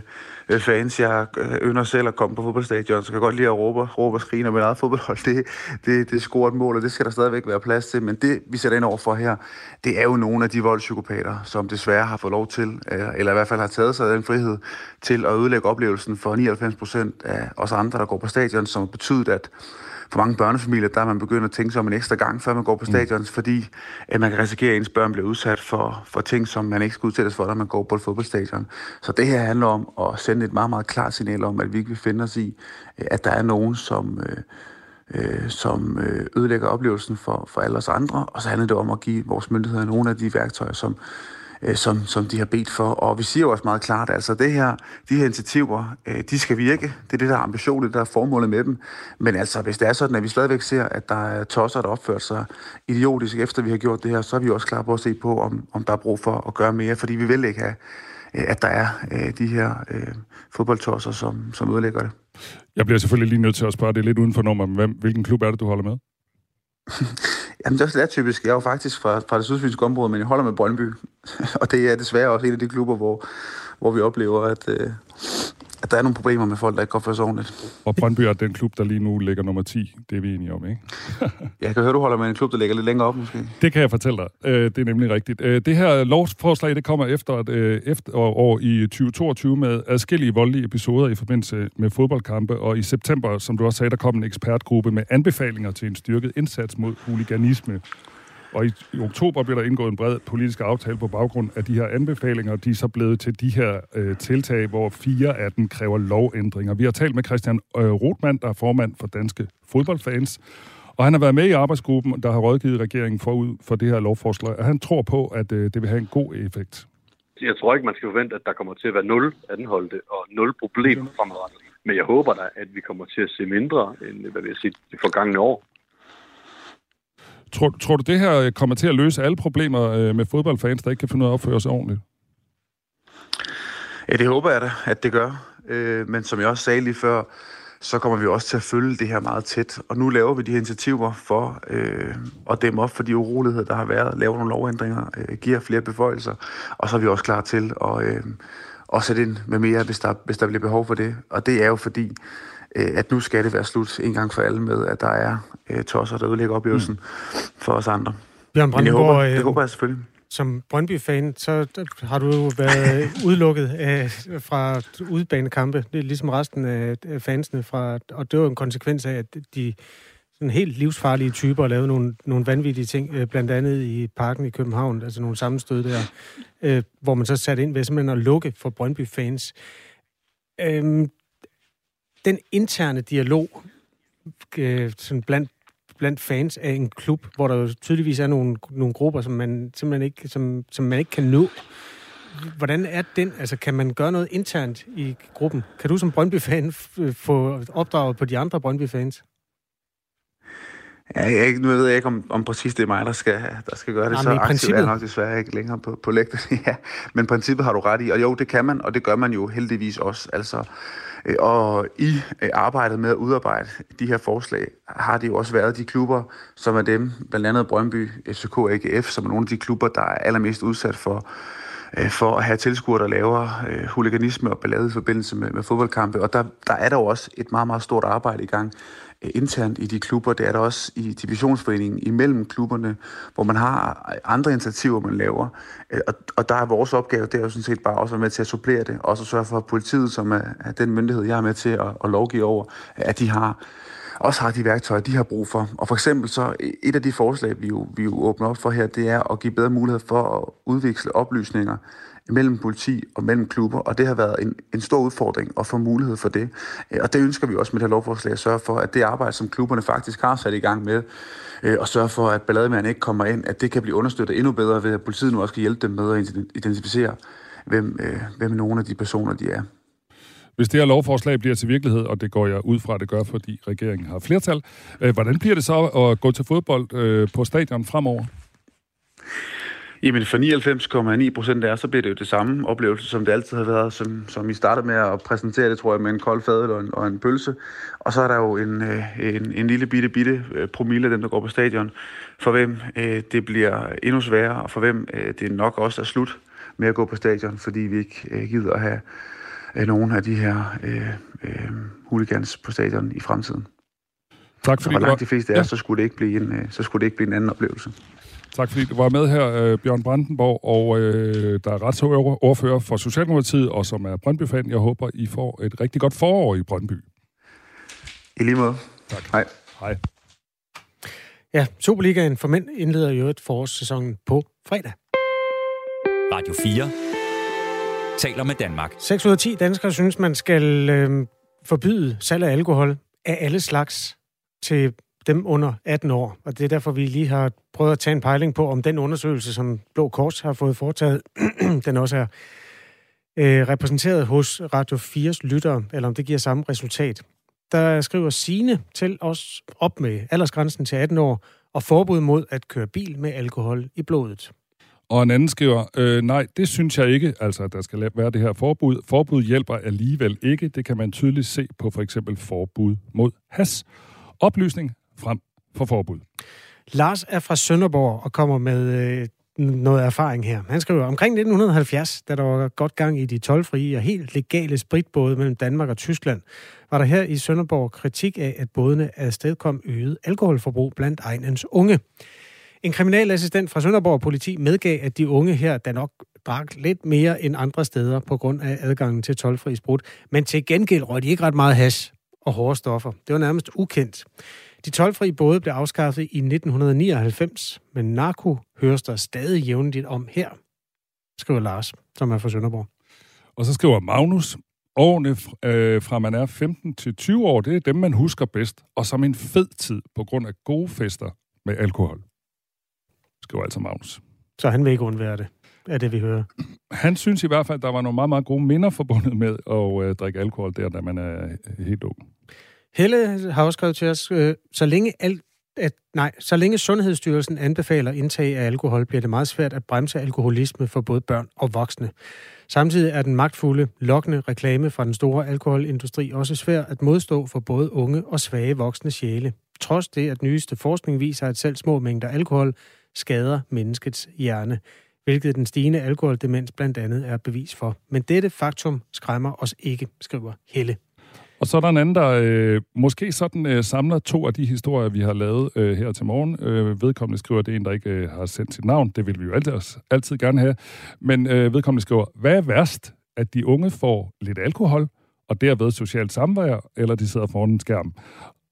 [0.50, 1.00] Øh, fans.
[1.00, 1.28] Jeg
[1.62, 4.22] ynder selv at komme på fodboldstadion, så kan jeg godt lide at råbe, råbe og
[4.22, 5.46] skrige, når mit eget fodboldhold det,
[5.86, 8.04] det, det scorer et mål, og det skal der stadigvæk være plads til.
[8.04, 9.36] Men det, vi sætter ind over for her,
[9.84, 13.32] det er jo nogle af de voldspsykopater, som desværre har fået lov til, øh, eller
[13.32, 14.58] i hvert fald har taget sig den frihed
[15.02, 18.88] til at ødelægge oplevelsen for 99 procent af os andre, der går på stadion, som
[18.88, 19.50] betyder, at
[20.16, 22.54] for mange børnefamilier, der er man begyndt at tænke sig om en ekstra gang, før
[22.54, 23.26] man går på stadion, mm.
[23.26, 23.70] fordi
[24.08, 26.94] at man kan risikere, at ens børn bliver udsat for, for ting, som man ikke
[26.94, 28.68] skal udsættes for, når man går på et fodboldstadion.
[29.02, 31.78] Så det her handler om at sende et meget, meget klart signal om, at vi
[31.78, 32.58] ikke vil finde os i,
[32.98, 34.20] at der er nogen, som...
[34.30, 34.38] Øh,
[35.16, 38.90] øh, som øh, ødelægger oplevelsen for, for alle os andre, og så handler det om
[38.90, 40.98] at give vores myndigheder nogle af de værktøjer, som,
[41.66, 42.90] øh, som, som de har bedt for.
[42.90, 44.76] Og vi siger jo også meget klart, altså det her,
[45.10, 46.86] de her initiativer, øh, de skal virke.
[46.86, 48.78] Det er det, der er ambitionen, det der er formålet med dem.
[49.20, 51.90] Men altså, hvis det er sådan, at vi stadigvæk ser, at der er tosser, der
[51.90, 52.46] opfører sig
[52.88, 55.14] idiotisk, efter vi har gjort det her, så er vi også klar på at se
[55.14, 57.76] på, om, om der er brug for at gøre mere, fordi vi vil ikke have,
[58.34, 60.08] øh, at der er øh, de her øh,
[60.56, 62.12] fodboldtosser, som, som ødelægger det.
[62.76, 65.24] Jeg bliver selvfølgelig lige nødt til at spørge det lidt uden for nummer, hvem, hvilken
[65.24, 65.98] klub er det, du holder med?
[67.66, 68.44] Jamen, det er også typisk.
[68.44, 70.94] Jeg er jo faktisk fra, fra det sydfynske område, men jeg holder med Brøndby.
[71.62, 73.26] og det er desværre også en af de klubber, hvor,
[73.80, 74.90] hvor vi oplever, at, øh,
[75.86, 77.82] at der er nogle problemer med folk, der ikke opføre sig ordentligt.
[77.86, 79.96] Og Brøndby er den klub, der lige nu ligger nummer 10.
[80.10, 80.82] Det er vi enige om, ikke?
[81.62, 83.40] jeg kan høre, du holder med en klub, der ligger lidt længere op, måske.
[83.62, 84.28] Det kan jeg fortælle dig.
[84.46, 85.42] Øh, det er nemlig rigtigt.
[85.42, 90.66] Øh, det her lovforslag, det kommer efter et øh, efterår i 2022 med adskillige voldelige
[90.66, 94.24] episoder i forbindelse med fodboldkampe, og i september, som du også sagde, der kom en
[94.24, 97.82] ekspertgruppe med anbefalinger til en styrket indsats mod huliganisme.
[98.56, 101.74] Og i, i oktober blev der indgået en bred politisk aftale på baggrund af de
[101.74, 102.56] her anbefalinger.
[102.56, 106.74] De er så blevet til de her øh, tiltag, hvor fire af dem kræver lovændringer.
[106.74, 110.40] Vi har talt med Christian øh, Rotmann, der er formand for Danske Fodboldfans.
[110.98, 114.00] Og han har været med i arbejdsgruppen, der har rådgivet regeringen forud for det her
[114.00, 114.60] lovforslag.
[114.60, 116.88] Og han tror på, at øh, det vil have en god effekt.
[117.42, 120.26] Jeg tror ikke, man skal forvente, at der kommer til at være nul anholdte og
[120.30, 121.60] nul problemer fremadrettet.
[121.86, 124.60] Men jeg håber da, at vi kommer til at se mindre, end hvad vi har
[124.62, 125.64] set det forgangne år.
[127.52, 130.84] Tror, tror du, det her øh, kommer til at løse alle problemer øh, med fodboldfans,
[130.84, 132.00] der ikke kan finde ud af at opføre sig ordentligt?
[134.10, 135.46] Ja, det håber jeg da, at det gør.
[135.68, 137.24] Øh, men som jeg også sagde lige før,
[137.82, 139.80] så kommer vi også til at følge det her meget tæt.
[139.90, 142.16] Og nu laver vi de her initiativer for øh,
[142.52, 145.82] at dæmme op for de uroligheder, der har været, lave nogle lovændringer, øh, giver flere
[145.82, 146.36] beføjelser,
[146.78, 148.24] og så er vi også klar til at, øh,
[148.94, 151.16] at sætte ind med mere, hvis der, hvis der bliver behov for det.
[151.30, 152.12] Og det er jo fordi,
[152.76, 155.38] at nu skal det være slut en gang for alle med, at der er
[155.70, 157.40] øh, tosser, der udlægger oplevelsen mm.
[157.58, 158.14] for os andre.
[158.54, 160.04] Bjørn Brandenborg, håber, det håber jeg selvfølgelig.
[160.30, 161.68] Som Brøndby-fan, så
[162.02, 164.10] har du jo været udelukket af,
[164.40, 165.86] fra udbanekampe.
[165.94, 169.74] Det er ligesom resten af fansene fra, og det var en konsekvens af, at de
[170.34, 174.50] sådan helt livsfarlige typer lavede nogle, nogle vanvittige ting, øh, blandt andet i parken i
[174.50, 176.00] København, altså nogle sammenstød der,
[176.62, 179.54] øh, hvor man så satte ind ved simpelthen at lukke for Brøndby-fans.
[180.62, 181.12] Øhm,
[182.26, 183.64] den interne dialog
[184.58, 185.50] øh, sådan blandt
[185.98, 189.72] blandt fans af en klub, hvor der jo tydeligvis er nogle, nogle grupper, som man
[189.76, 191.48] simpelthen ikke, som, som man ikke kan nå.
[192.58, 193.34] hvordan er den?
[193.40, 195.64] Altså, kan man gøre noget internt i gruppen?
[195.80, 199.24] Kan du som Brøndby-fan øh, få opdraget på de andre Brøndby-fans?
[201.16, 203.76] Ja, jeg, nu ved jeg ikke, om, om præcis det er mig, der skal, der
[203.76, 204.12] skal gøre det.
[204.12, 206.48] Jamen, så aktivt er jeg nok desværre ikke længere på, på lægtet.
[206.68, 206.76] ja,
[207.14, 208.10] men princippet har du ret i.
[208.10, 210.30] Og jo, det kan man, og det gør man jo heldigvis også.
[210.34, 210.64] Altså,
[211.26, 215.54] øh, og i øh, arbejdet med at udarbejde de her forslag, har det jo også
[215.54, 216.24] været de klubber,
[216.56, 219.88] som er dem, blandt andet Brøndby, FCK og AGF, som er nogle af de klubber,
[219.88, 221.28] der er allermest udsat for,
[221.98, 225.64] øh, for at have tilskuere, der laver øh, huliganisme og ballade i forbindelse med, med
[225.64, 226.22] fodboldkampe.
[226.22, 228.74] Og der, der er der jo også et meget, meget stort arbejde i gang
[229.22, 230.34] Øh, internt i de klubber.
[230.34, 232.96] Det er der også i divisionsforeningen imellem klubberne,
[233.36, 235.48] hvor man har andre initiativer, man laver.
[235.92, 238.20] Øh, og, og der er vores opgave, det er jo sådan set bare også at
[238.20, 238.98] være med til at supplere det.
[239.00, 241.70] Også så sørge for, at politiet, som er, er den myndighed, jeg er med til
[241.70, 243.66] at, at lovgive over, at de har
[244.20, 245.70] også har de værktøjer, de har brug for.
[245.78, 248.72] Og for eksempel så et af de forslag, vi jo, vi jo åbner op for
[248.72, 251.78] her, det er at give bedre mulighed for at udveksle oplysninger
[252.30, 255.78] mellem politi og mellem klubber, og det har været en, en stor udfordring at få
[255.78, 256.50] mulighed for det.
[256.92, 259.02] Øh, og det ønsker vi også med det her lovforslag at sørge for, at det
[259.02, 261.04] arbejde, som klubberne faktisk har sat i gang med,
[261.64, 264.52] øh, og sørge for, at ballademændene ikke kommer ind, at det kan blive understøttet endnu
[264.52, 267.16] bedre ved, at politiet nu også kan hjælpe dem med at identificere,
[267.66, 269.62] hvem, øh, hvem nogle af de personer de er.
[270.56, 273.10] Hvis det her lovforslag bliver til virkelighed, og det går jeg ud fra, at det
[273.10, 274.64] gør, fordi regeringen har flertal,
[275.14, 278.26] hvordan bliver det så at gå til fodbold på stadion fremover?
[280.06, 283.58] Jamen for 99,9 procent af så bliver det jo det samme oplevelse, som det altid
[283.58, 286.42] har været, som, som I startede med at præsentere det, tror jeg, med en kold
[286.42, 287.56] fadel og en, og en pølse.
[288.00, 291.12] Og så er der jo en, øh, en, en lille bitte, bitte øh, promille af
[291.12, 291.92] dem, der går på stadion,
[292.40, 296.06] for hvem øh, det bliver endnu sværere, og for hvem øh, det nok også er
[296.06, 296.38] slut
[296.78, 299.00] med at gå på stadion, fordi vi ikke øh, gider at have
[299.76, 301.10] øh, nogle af de her øh,
[301.44, 301.72] øh,
[302.06, 303.68] hooligans på stadion i fremtiden.
[304.64, 305.64] Tak fordi så hvor langt de fleste er, ja.
[305.64, 307.92] så, skulle det ikke blive en, øh, så skulle det ikke blive en anden oplevelse.
[308.56, 312.98] Tak fordi du var med her, øh, Bjørn Brandenborg, og øh, der er retsordfører for
[312.98, 314.70] Socialdemokratiet, og som er Brøndby-fan.
[314.70, 316.94] Jeg håber, I får et rigtig godt forår i Brøndby.
[318.38, 318.76] I lige måde.
[319.08, 319.32] Tak.
[319.32, 319.46] Hej.
[319.80, 319.98] Hej.
[321.54, 324.92] Ja, Superligaen for mænd indleder jo et forårssæsonen på fredag.
[326.34, 326.92] Radio 4
[328.18, 328.94] taler med Danmark.
[328.98, 331.28] 6 ud af 10 danskere synes, man skal øh,
[331.66, 334.18] forbyde salg af alkohol af alle slags
[334.64, 334.94] til
[335.28, 336.38] dem under 18 år.
[336.46, 338.98] Og det er derfor, vi lige har prøvet at tage en pejling på, om den
[338.98, 341.22] undersøgelse, som Blå Kors har fået foretaget,
[341.86, 342.26] den også er
[343.38, 347.22] øh, repræsenteret hos Radio 4's lyttere, eller om det giver samme resultat.
[347.72, 352.68] Der skriver Sine til os op med aldersgrænsen til 18 år og forbud mod at
[352.68, 354.52] køre bil med alkohol i blodet.
[355.10, 358.30] Og en anden skriver, øh, nej, det synes jeg ikke, altså at der skal være
[358.30, 359.02] det her forbud.
[359.08, 360.68] Forbud hjælper alligevel ikke.
[360.68, 363.84] Det kan man tydeligt se på for eksempel forbud mod has.
[364.40, 365.40] Oplysning frem
[365.76, 366.20] for forbud.
[366.92, 370.64] Lars er fra Sønderborg og kommer med øh, noget erfaring her.
[370.70, 374.78] Han skriver, omkring 1970, da der var godt gang i de tolvfrie og helt legale
[374.78, 376.42] spritbåde mellem Danmark og Tyskland,
[376.92, 382.00] var der her i Sønderborg kritik af, at bådene afstedkom øget alkoholforbrug blandt egnens unge.
[382.84, 386.12] En kriminalassistent fra Sønderborg politi medgav, at de unge her da nok
[386.46, 390.02] drak lidt mere end andre steder på grund af adgangen til tolvfri sprut,
[390.32, 393.12] men til gengæld røg de ikke ret meget hash og hårde stoffer.
[393.28, 394.24] Det var nærmest ukendt.
[394.86, 400.50] De tolvfri både blev afskaffet i 1999, men narko høres der stadig jævnligt om her,
[401.40, 402.88] skriver Lars, som er fra Sønderborg.
[403.56, 404.58] Og så skriver Magnus,
[404.96, 405.30] årene
[405.66, 409.06] øh, fra man er 15 til 20 år, det er dem, man husker bedst, og
[409.06, 411.30] som en fed tid på grund af gode fester
[411.66, 412.24] med alkohol.
[413.44, 414.22] Skriver altså Magnus.
[414.60, 415.48] Så han vil ikke undvære det,
[415.90, 416.44] er det vi hører.
[416.92, 419.58] Han synes i hvert fald, at der var nogle meget, meget gode minder forbundet med
[419.68, 422.35] at øh, drikke alkohol der, da man er helt ung.
[422.96, 425.42] Helle har også skrevet til os, øh, så længe alt
[425.78, 430.20] at, nej, så længe Sundhedsstyrelsen anbefaler indtag af alkohol, bliver det meget svært at bremse
[430.20, 432.12] alkoholisme for både børn og voksne.
[432.68, 437.60] Samtidig er den magtfulde, lokkende reklame fra den store alkoholindustri også svær at modstå for
[437.60, 439.54] både unge og svage voksne sjæle.
[439.80, 442.74] Trods det, at nyeste forskning viser, at selv små mængder alkohol
[443.16, 444.80] skader menneskets hjerne,
[445.24, 447.98] hvilket den stigende alkoholdemens blandt andet er bevis for.
[448.10, 450.96] Men dette faktum skræmmer os ikke, skriver Helle.
[451.60, 454.66] Og så er der en anden, der øh, måske sådan øh, samler to af de
[454.66, 456.58] historier, vi har lavet øh, her til morgen.
[456.62, 459.10] Øh, vedkommende skriver, at det er en, der ikke øh, har sendt sit navn.
[459.10, 460.76] Det vil vi jo altid, altid gerne have.
[461.22, 465.08] Men øh, vedkommende skriver, hvad er værst, at de unge får lidt alkohol,
[465.50, 468.14] og derved socialt samvær, eller de sidder foran en skærm?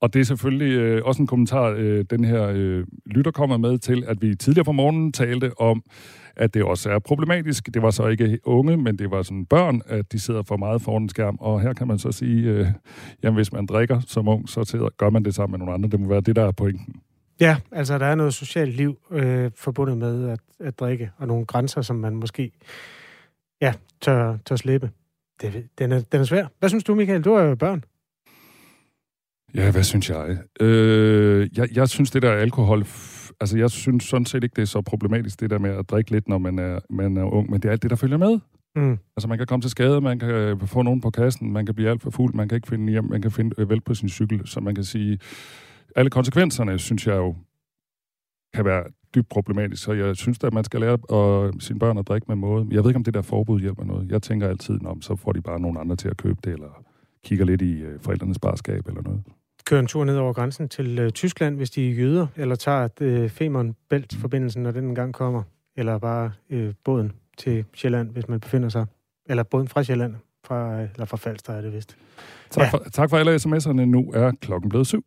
[0.03, 3.77] Og det er selvfølgelig øh, også en kommentar, øh, den her øh, lytter kommer med
[3.77, 5.83] til, at vi tidligere på morgenen talte om,
[6.35, 7.69] at det også er problematisk.
[7.73, 10.81] Det var så ikke unge, men det var sådan børn, at de sidder for meget
[10.81, 11.37] foran en skærm.
[11.39, 12.67] Og her kan man så sige, øh,
[13.23, 15.89] jamen hvis man drikker som ung, så sidder, gør man det sammen med nogle andre.
[15.89, 16.95] Det må være det, der er pointen.
[17.41, 21.45] Ja, altså der er noget socialt liv øh, forbundet med at, at drikke, og nogle
[21.45, 22.51] grænser, som man måske
[23.61, 24.91] ja, tør, tør slippe.
[25.41, 26.45] Det, den, er, den er svær.
[26.59, 27.21] Hvad synes du, Michael?
[27.21, 27.83] Du er jo børn.
[29.55, 30.37] Ja, hvad synes jeg?
[30.61, 31.67] Øh, jeg?
[31.75, 32.85] Jeg synes, det der alkohol...
[33.41, 36.11] Altså, jeg synes sådan set ikke, det er så problematisk, det der med at drikke
[36.11, 38.39] lidt, når man er, man er ung, men det er alt det, der følger med.
[38.75, 38.97] Mm.
[39.17, 41.89] Altså, man kan komme til skade, man kan få nogen på kassen, man kan blive
[41.89, 44.09] alt for fuld, man kan ikke finde hjem, man kan finde øh, vel på sin
[44.09, 45.19] cykel, så man kan sige,
[45.95, 47.35] alle konsekvenserne, synes jeg jo,
[48.53, 48.83] kan være
[49.15, 52.35] dybt problematisk, så jeg synes at man skal lære at, sine børn at drikke med
[52.35, 52.67] måde.
[52.71, 54.11] Jeg ved ikke, om det der forbud hjælper noget.
[54.11, 56.83] Jeg tænker altid, om så får de bare nogen andre til at købe det, eller
[57.23, 59.23] kigger lidt i øh, forældrenes barskab eller noget.
[59.65, 62.87] Kører en tur ned over grænsen til øh, Tyskland, hvis de er jøder, eller tager
[63.01, 65.43] øh, Femern Bælt-forbindelsen, når den engang kommer,
[65.75, 68.85] eller bare øh, båden til Sjælland, hvis man befinder sig,
[69.25, 71.97] eller båden fra Sjælland, fra, eller fra Falster er det vist.
[72.49, 72.69] Tak, ja.
[72.69, 73.85] for, tak for alle sms'erne.
[73.85, 75.05] Nu er klokken blevet syv.